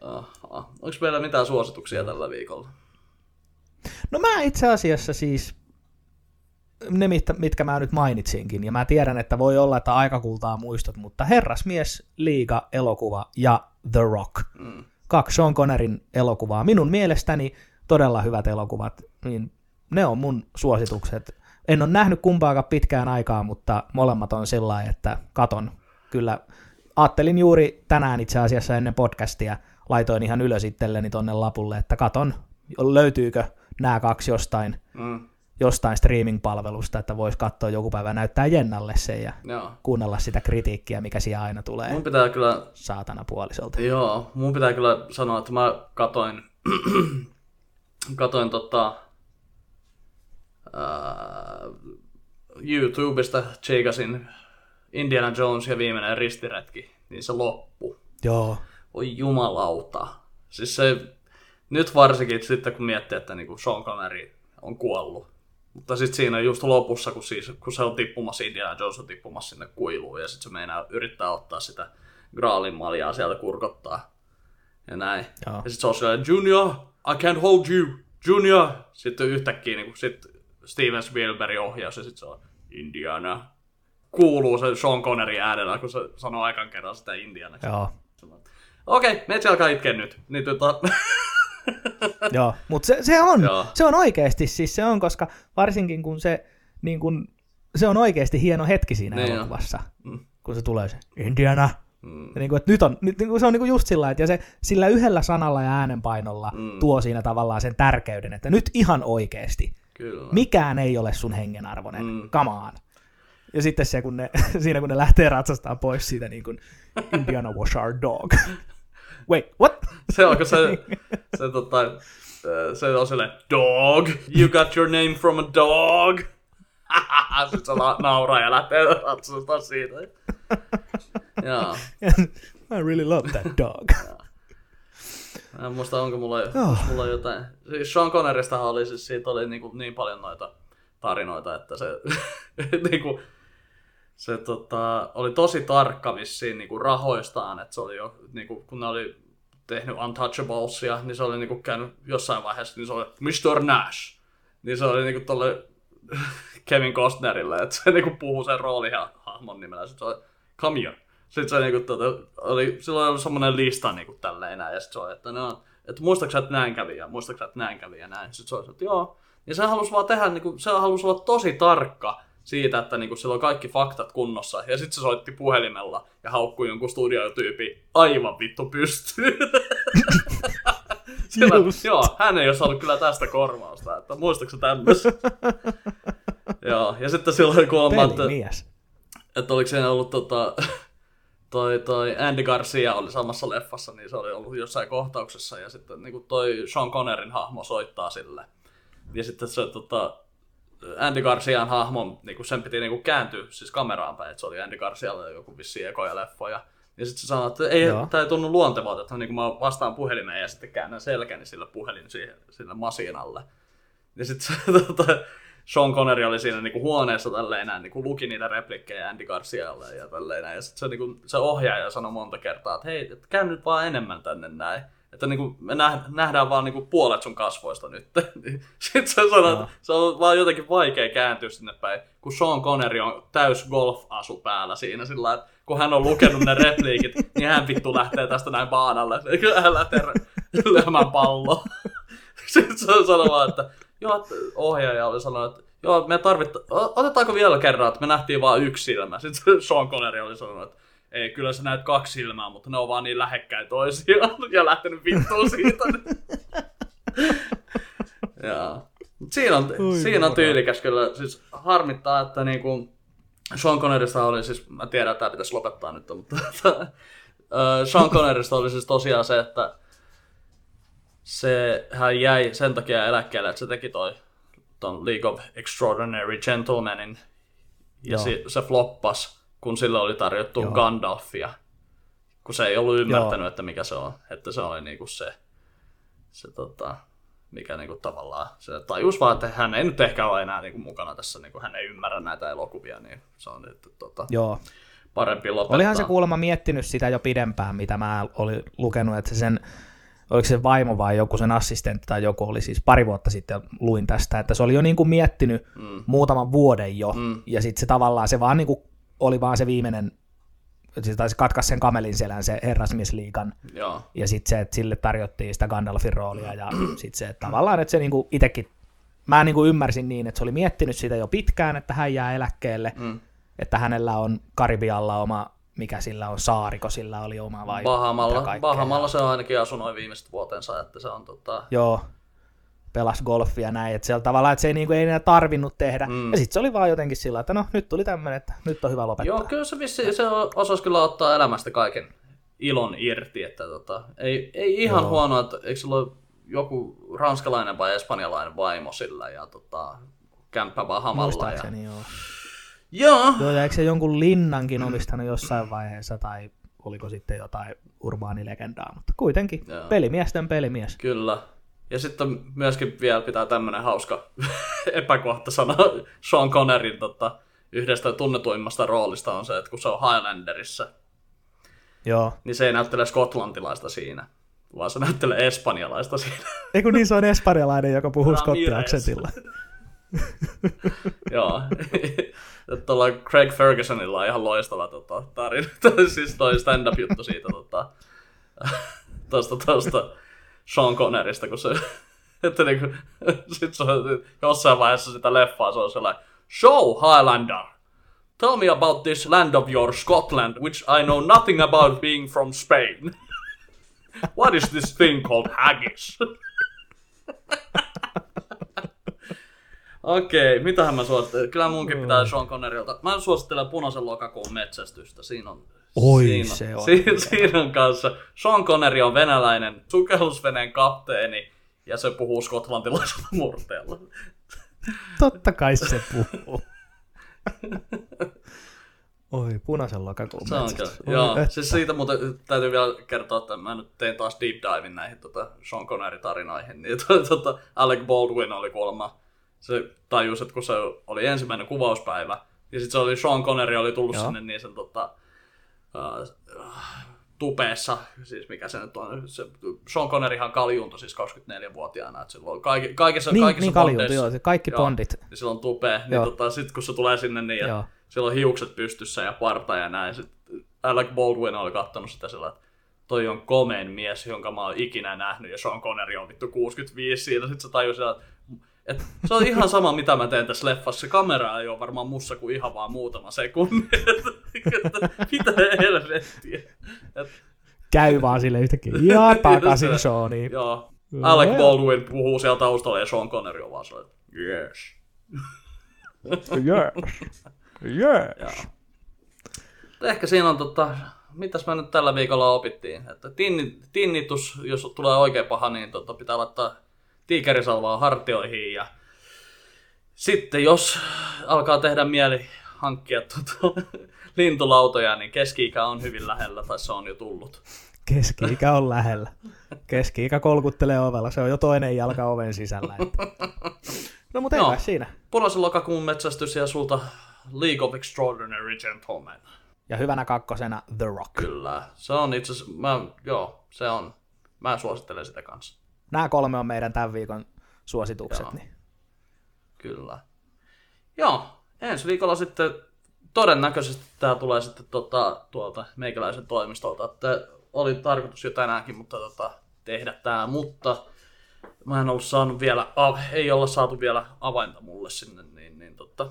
[0.00, 0.70] Aha.
[0.82, 2.68] Onko meillä mitään suosituksia tällä viikolla?
[4.10, 5.54] No mä itse asiassa siis,
[6.90, 10.56] ne mitkä, mitkä mä nyt mainitsinkin, ja mä tiedän, että voi olla, että aika kultaa
[10.56, 14.34] muistot, mutta Herrasmies, Liiga, elokuva ja The Rock.
[14.58, 14.84] Mm.
[15.08, 16.64] Kaksi Sean Connerin elokuvaa.
[16.64, 17.52] Minun mielestäni
[17.88, 19.52] todella hyvät elokuvat, niin
[19.90, 21.40] ne on mun suositukset.
[21.68, 25.70] En ole nähnyt kumpaakaan pitkään aikaa, mutta molemmat on sillä että katon.
[26.10, 26.40] Kyllä
[26.96, 29.56] ajattelin juuri tänään itse asiassa ennen podcastia,
[29.88, 32.34] laitoin ihan ylös itselleni tonne lapulle, että katon,
[32.78, 33.44] löytyykö
[33.80, 35.28] nämä kaksi jostain, Mm.
[35.60, 39.72] jostain streaming-palvelusta, että voisi katsoa joku päivä näyttää Jennalle se ja Joo.
[39.82, 43.80] kuunnella sitä kritiikkiä, mikä siellä aina tulee Mun pitää kyllä saatana puolisolta.
[43.80, 46.42] Joo, mun pitää kyllä sanoa, että mä katoin,
[48.16, 48.96] katoin tota,
[50.72, 51.60] ää,
[52.62, 54.28] YouTubesta, cheikasin
[54.92, 57.96] Indiana Jones ja viimeinen ristiretki, niin se loppu.
[58.24, 58.56] Joo,
[58.94, 60.06] Oi jumalauta.
[60.50, 60.96] Siis se,
[61.70, 64.30] nyt varsinkin sitten kun miettii, että niinku Sean Connery
[64.62, 65.26] on kuollut.
[65.74, 69.50] Mutta sitten siinä just lopussa, kun, siis, kun se on tippumassa, Indiana Jones on tippumassa
[69.50, 71.90] sinne kuiluun ja sitten se meinaa yrittää ottaa sitä
[72.36, 74.14] Graalin maljaa sieltä kurkottaa.
[74.90, 75.26] Ja näin.
[75.46, 75.62] Joo.
[75.64, 76.70] Ja sitten se on Junior,
[77.10, 77.86] I can't hold you,
[78.26, 78.68] Junior.
[78.92, 80.26] Sitten yhtäkkiä niin sit
[80.64, 82.40] Steven Spielberg ohjaus ja sitten se on
[82.70, 83.46] Indiana.
[84.10, 87.58] Kuuluu se Sean Connery äänellä, kun se sanoo aikan kerran sitä Indiana.
[87.62, 87.92] Joo.
[88.86, 90.20] Okei, okay, metsi alkaa itkeä nyt.
[90.28, 90.80] Niin tota,
[92.32, 93.66] Joo, mutta se, se, on, Joo.
[93.74, 96.44] se on oikeasti siis se on, koska varsinkin kun se,
[96.82, 97.28] niin kun,
[97.76, 100.18] se on oikeasti hieno hetki siinä Niin elokuvassa, Mm.
[100.42, 101.68] kun se tulee se Indiana.
[102.02, 102.24] Mm.
[102.26, 104.10] Ja niin kuin, että nyt on, nyt, niin kuin se on niin kuin just sillä
[104.10, 106.78] että ja se sillä yhdellä sanalla ja äänenpainolla Mm.
[106.80, 110.28] tuo siinä tavallaan sen tärkeyden, että nyt ihan oikeasti, kyllä.
[110.32, 112.30] mikään ei ole sun hengenarvoinen, Mm.
[112.30, 112.72] come on.
[113.54, 114.30] Ja sitten se, kun ne,
[114.62, 116.58] siinä kun ne lähtee ratsastaa pois siitä niin kuin,
[117.12, 118.34] Indiana was our dog.
[119.28, 119.78] Wait, what?
[120.14, 120.78] Se on, kun se,
[121.36, 121.92] se, tota,
[122.74, 126.20] se on silleen, dog, you got your name from a dog.
[127.50, 129.94] Sitten se la- nauraa ja lähtee ratsastaa siitä.
[131.42, 131.76] Joo.
[132.78, 133.90] I really love that dog.
[135.58, 136.86] Mä en muista, onko mulla, oh.
[136.86, 137.44] mulla jotain.
[137.70, 140.52] Siis Sean Connerystahan oli, siis siitä oli niin, kuin niin paljon noita
[141.00, 141.86] tarinoita, että se,
[142.90, 143.22] niin kuin,
[144.20, 148.66] se tota, oli tosi tarkka vissiin niin kuin rahoistaan, että se oli jo, niin kuin,
[148.66, 149.16] kun ne oli
[149.66, 153.62] tehnyt Untouchablesia, niin se oli niin kuin käynyt jossain vaiheessa, niin se oli Mr.
[153.62, 154.18] Nash.
[154.62, 155.64] Niin se oli niin kuin tolle
[156.68, 160.24] Kevin Costnerille, että se niin kuin puhuu sen roolihahmon nimellä, sitten se oli
[160.58, 160.98] come here.
[161.28, 162.04] Sitten se niinku, tota,
[162.36, 166.02] oli, silloin oli semmoinen lista niinku tälleen näin, ja sitten se oli, että, no, että
[166.02, 168.34] muistaaksä, että näin kävi, ja muistaaksä, että näin kävi, ja näin.
[168.34, 169.18] Sitten se oli, että joo.
[169.46, 173.34] Ja se halusi vaan tehdä, niinku, se halusi olla tosi tarkka siitä, että niinku, sillä
[173.34, 174.62] on kaikki faktat kunnossa.
[174.66, 179.38] Ja sitten se soitti puhelimella ja haukkui jonkun studiotyypi aivan vittu pystyyn.
[181.28, 185.12] Sillä, joo, hän ei ole saanut kyllä tästä korvausta, että muistaaksä tämmöistä?
[186.70, 188.22] joo, ja sitten silloin kuulemma, että
[189.36, 190.54] että oliko siinä ollut tota,
[191.50, 196.02] toi, toi Andy Garcia oli samassa leffassa, niin se oli ollut jossain kohtauksessa ja sitten
[196.02, 198.44] niin toi Sean Connerin hahmo soittaa sille.
[199.14, 200.18] Ja sitten se tota,
[200.98, 204.78] Andy Garcian hahmon, niin sen piti niin kääntyä siis kameraan päin, että se oli Andy
[204.78, 206.64] Garcialle joku vissiin ekoja leffoja.
[206.96, 208.06] Ja sitten se sanoi, että ei, Joo.
[208.06, 212.10] tämä ei tunnu luontevalta, että niin mä vastaan puhelimeen ja sitten käännän selkäni sille puhelin
[212.10, 213.42] siihen, sille masinalle.
[214.16, 214.56] Ja sitten
[214.86, 215.18] tota,
[215.64, 220.08] Sean Connery oli siinä niinku huoneessa tälleen näin, niinku luki niitä replikkejä Andy Garcialle ja
[220.08, 220.54] tälleen näin.
[220.54, 223.86] Ja sitten se, niinku, se ohjaaja sanoi monta kertaa, että hei, et käy nyt vaan
[223.86, 224.82] enemmän tänne näin.
[225.12, 228.08] Että niinku, me näh- nähdään vaan niinku puolet sun kasvoista nyt.
[228.78, 233.22] sitten se että se on vaan jotenkin vaikea kääntyä sinne päin, kun Sean Connery on
[233.32, 237.94] täys golf-asu päällä siinä sillä että kun hän on lukenut ne repliikit, niin hän vittu
[237.94, 239.20] lähtee tästä näin baanalle.
[239.62, 240.00] Hän lähtee
[240.64, 241.64] lyömään palloa.
[242.46, 247.58] Sitten se sanoi vaan, että joo, ohjaaja oli sanonut, että joo, me tarvitta, otetaanko vielä
[247.58, 249.18] kerran, että me nähtiin vaan yksi silmä.
[249.18, 250.76] Sitten Sean Connery oli sanonut, että
[251.12, 255.04] ei, kyllä sä näet kaksi silmää, mutta ne on vaan niin lähekkäin toisiaan ja lähtenyt
[255.04, 255.84] vittuun siitä.
[259.20, 261.14] Mut siinä on, Oi siinä on tyylikäs kyllä.
[261.14, 262.92] Siis harmittaa, että niinku
[263.54, 266.36] Sean Connerysta oli siis, mä tiedän, että tämä pitäisi lopettaa nyt, mutta
[267.90, 269.74] Sean Connerysta oli siis tosiaan se, että
[271.24, 274.14] se, hän jäi sen takia eläkkeelle, että se teki toi
[274.80, 277.18] ton League of Extraordinary Gentlemanin
[278.02, 278.18] ja Joo.
[278.18, 280.70] se, se floppas, kun sille oli tarjottu Joo.
[280.70, 281.54] Gandalfia,
[282.44, 285.34] kun se ei ollut ymmärtänyt, että mikä se on, että se oli niinku se,
[286.32, 286.96] se tota,
[287.50, 291.14] mikä niinku tavallaan, se tajus vaan, että hän ei nyt ehkä ole enää niinku mukana
[291.14, 294.58] tässä, niinku hän ei ymmärrä näitä elokuvia, niin se on nyt tota, Joo.
[295.14, 295.74] parempi lopettaa.
[295.74, 299.60] Olihan se kuulemma miettinyt sitä jo pidempään, mitä mä olin lukenut, että se sen,
[300.30, 304.06] oliko se vaimo vai joku sen assistentti tai joku oli siis pari vuotta sitten luin
[304.06, 306.04] tästä, että se oli jo niin kuin miettinyt Mm.
[306.06, 307.42] muutaman vuoden jo, Mm.
[307.46, 308.80] ja sitten se tavallaan se vaan niin kuin
[309.20, 310.12] oli vaan se viimeinen,
[311.02, 314.02] se taisi katkaisi sen kamelin selän se herrasmiesliikan, Joo.
[314.14, 317.90] ja sitten se, että sille tarjottiin sitä Gandalfin roolia, ja sitten se, että tavallaan, että
[317.90, 318.68] se niinku itsekin,
[319.26, 322.92] mä niinku ymmärsin niin, että se oli miettinyt sitä jo pitkään, että hän jää eläkkeelle,
[322.96, 323.20] Mm.
[323.58, 328.58] että hänellä on Karibialla oma, mikä sillä on, saariko sillä oli oma vai Bahamalla.
[328.60, 332.00] Bahamalla se on ainakin asunut viimeiset vuotensa, että se on tota, Joo,
[332.92, 336.06] pelas golfia näin, että siellä tavallaan, että se ei, niinku, ei enää tarvinnut tehdä.
[336.06, 336.30] Mm.
[336.30, 338.90] Ja sitten se oli vaan jotenkin sillä, että no nyt tuli tämmöinen, että nyt on
[338.90, 339.36] hyvä lopettaa.
[339.36, 340.22] Joo, kyllä se, vissi, se
[340.54, 342.14] osasi kyllä ottaa elämästä kaiken
[342.58, 345.10] ilon irti, että tota, ei, ei ihan Joo.
[345.10, 346.12] huono, että eikö sillä ole
[346.46, 349.98] joku ranskalainen vai espanjalainen vaimo sillä ja tota,
[350.50, 351.50] kämppä Bahamalla.
[351.50, 351.62] Ja...
[351.82, 351.94] Joo.
[352.92, 356.50] Joo, Joo, ja eikö se jonkun linnankin omistanut jossain vaiheessa, tai
[356.84, 359.88] oliko sitten jotain urbaanilegendaa, mutta kuitenkin Joo.
[359.88, 360.96] pelimiesten pelimies.
[360.96, 361.42] kyllä.
[361.90, 364.30] Ja sitten myöskin vielä pitää tämmönen hauska
[364.92, 367.38] epäkohta sanoa Sean Connerin tota,
[367.72, 370.88] yhdestä tunnetuimmasta roolista on se, että kun se on Highlanderissa,
[372.04, 372.32] Joo.
[372.44, 374.26] niin se ei näyttele skotlantilaista siinä,
[374.76, 376.44] vaan se näyttelee espanjalaista siinä.
[376.74, 378.42] Ei kun niin se on espanjalainen, joka puhuu Ramirez.
[378.42, 379.28] skottiaksentilla.
[381.30, 381.62] Joo.
[382.86, 385.68] Tuolla Craig Fergusonilla on ihan loistava tota, tarina,
[386.08, 387.90] siis toi stand-up-juttu siitä tota,
[389.30, 390.10] tosta, tosta
[390.74, 391.68] Sean Connerista, kun se,
[392.48, 392.86] että niinku,
[393.58, 396.22] sit se on jossain vaiheessa sitä leffaa, se on sellainen,
[396.60, 397.64] Show Highlander,
[398.38, 402.52] tell me about this land of yours, Scotland, which I know nothing about being from
[402.52, 403.10] Spain.
[404.38, 406.18] What is this thing called haggis?
[410.02, 411.50] Okei, mitähän mä suosittelen?
[411.50, 412.98] Kyllä munkin pitää Sean Connerilta.
[413.02, 415.22] Mä suosittelen punaisen lokakuun metsästystä.
[415.22, 415.64] Siinä on...
[415.96, 417.18] Oi, siinä, se on Siinä, hyvä.
[417.18, 418.16] siinä on kanssa.
[418.34, 421.52] Sean Connery on venäläinen sukellusveneen kapteeni
[421.86, 423.98] ja se puhuu skotlantilaisella murteella.
[425.18, 426.62] Totta kai se puhuu.
[429.32, 430.90] Oi, punaisen lokakuun Se on kyllä.
[431.06, 434.94] Joo, Oi, siis siitä muuten täytyy vielä kertoa, että mä nyt tein taas deep divin
[434.94, 436.82] näihin tota Sean Connery-tarinoihin.
[436.82, 439.16] Niin to, tota, Alec Baldwin oli kuulemma,
[439.60, 440.72] se tajusi, että kun se
[441.06, 442.40] oli ensimmäinen kuvauspäivä,
[442.72, 444.24] ja sitten se oli Sean Connery oli tullut Joo.
[444.24, 445.10] sinne niin sen tota,
[445.94, 446.34] uh,
[447.38, 449.46] tupeessa, siis mikä se nyt on, se,
[449.88, 454.70] Sean Conneryhan kaljuuntui siis 24-vuotiaana, että silloin kaikki, kaikissa, Niin, kaikissa niin bondeissa- joo, kaikki
[454.70, 455.16] bondit.
[455.30, 456.24] Ja silloin tupee, niin Joo.
[456.24, 457.84] tota, sit kun se tulee sinne niin, ja Joo.
[458.08, 460.30] sillä on hiukset pystyssä ja parta ja näin, sit
[460.82, 462.60] Alec Baldwin oli kattonut sitä sillä, että
[463.06, 467.24] toi on komein mies, jonka mä oon ikinä nähnyt, ja Sean Connery on vittu 65
[467.24, 468.22] siinä, sit se tajui sillä, että
[468.90, 471.00] et se on ihan sama, mitä mä teen tässä leffassa.
[471.00, 473.88] Se kamera ei ole varmaan mussa kuin ihan vaan muutama sekunti.
[473.92, 476.58] Että mitä helvettiä.
[477.16, 477.28] Et,
[477.92, 478.92] Käy vaan sille yhtäkkiä.
[479.02, 480.52] Ja takaisin Seaniin.
[480.52, 480.92] joo.
[481.22, 484.94] Alec Baldwin puhuu siellä taustalla ja Sean Connery on vaan sellainen, yes.
[486.30, 486.50] Yes.
[486.66, 487.44] Yes.
[487.96, 488.50] Joo.
[490.02, 490.96] Ehkä siinä on tota,
[491.34, 496.14] mitäs mä nyt tällä viikolla opittiin, että tinni, tinnitus, jos tulee oikein paha, niin tota,
[496.14, 496.76] pitää laittaa
[497.30, 498.86] tiikerisalvaa hartioihin ja
[500.14, 500.98] sitten jos
[501.46, 503.80] alkaa tehdä mieli hankkia tota,
[504.36, 507.62] lintulautoja, niin keski-ikä on hyvin lähellä, tai se on jo tullut.
[508.04, 509.32] Keski-ikä on lähellä.
[509.86, 511.30] Keski-ikä kolkuttelee ovella.
[511.30, 512.96] Se on jo toinen jalka oven sisällä.
[512.98, 513.26] Että.
[514.34, 515.06] No mutta kai siinä.
[515.30, 517.00] Punaisen lokakuun metsästys ja sulta
[517.52, 519.40] League of Extraordinary Gentlemen.
[519.88, 521.32] Ja hyvänä kakkosena The Rock.
[521.32, 524.14] Kyllä, se on itse asiassa, mä, joo, se on,
[524.60, 525.79] mä suosittelen sitä kanssa.
[526.10, 527.46] Nämä kolme on meidän tämän viikon
[527.86, 528.46] suositukset.
[528.46, 528.54] Joo.
[528.54, 528.74] Niin.
[529.78, 530.18] Kyllä.
[531.16, 531.46] Joo,
[531.80, 532.70] ensi viikolla sitten
[533.34, 537.04] todennäköisesti tämä tulee sitten tota, tuolta meikäläisen toimistolta.
[537.04, 539.50] Että oli tarkoitus jo tänäänkin mutta tota,
[539.84, 541.06] tehdä tämä, mutta
[541.84, 542.92] mä en ollut saanut vielä,
[543.32, 546.30] ei olla saatu vielä avainta mulle sinne, niin, niin totta.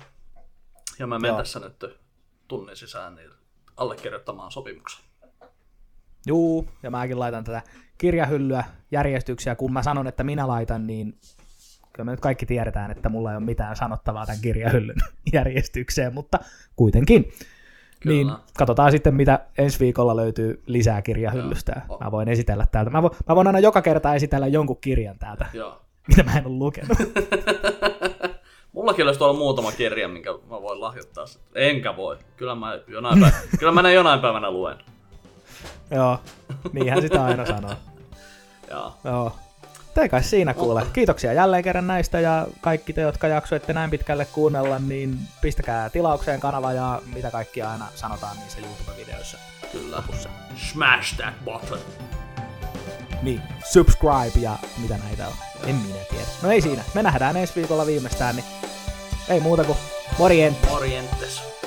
[0.98, 1.38] Ja mä menen Joo.
[1.38, 1.84] tässä nyt
[2.48, 3.30] tunnin sisään niin
[3.76, 5.09] allekirjoittamaan sopimuksen.
[6.26, 7.62] Juu, ja mäkin laitan tätä
[7.98, 9.54] kirjahyllyä järjestyksiä.
[9.54, 11.18] Kun mä sanon, että minä laitan, niin
[11.92, 14.96] kyllä me nyt kaikki tiedetään, että mulla ei ole mitään sanottavaa tämän kirjahyllyn
[15.32, 16.38] järjestykseen, mutta
[16.76, 17.32] kuitenkin.
[18.00, 18.16] Kyllä.
[18.16, 21.82] Niin katsotaan sitten, mitä ensi viikolla löytyy lisää kirjahyllystä.
[21.88, 21.98] Joo.
[22.04, 22.90] Mä voin esitellä täältä.
[22.90, 25.80] Mä, vo, mä voin aina joka kerta esitellä jonkun kirjan täältä, Joo.
[26.08, 26.98] mitä mä en ole lukenut.
[28.72, 31.24] Mullakin olisi tuolla muutama kirja, minkä mä voin lahjoittaa.
[31.54, 32.18] Enkä voi.
[32.36, 34.76] Kyllä mä jonain, päivänä, kyllä mä ne jonain päivänä luen.
[35.90, 36.20] Joo,
[36.72, 37.74] niinhän sitä aina sanoo.
[38.70, 38.94] Joo.
[39.04, 39.36] Joo.
[39.94, 40.86] Te kai siinä kuule.
[40.92, 46.40] Kiitoksia jälleen kerran näistä ja kaikki te, jotka jaksoitte näin pitkälle kuunnella, niin pistäkää tilaukseen
[46.40, 49.38] kanava ja mitä kaikkia aina sanotaan niissä YouTube-videoissa.
[49.72, 49.96] Kyllä.
[49.96, 50.28] lopussa.
[50.56, 51.78] Smash that button.
[53.22, 55.32] Niin, subscribe ja mitä näitä on.
[55.66, 56.24] En minä tiedä.
[56.42, 56.82] No ei siinä.
[56.94, 58.46] Me nähdään ensi viikolla viimeistään, niin
[59.28, 59.78] ei muuta kuin
[60.18, 60.56] morjent.
[60.70, 61.59] Morjentes.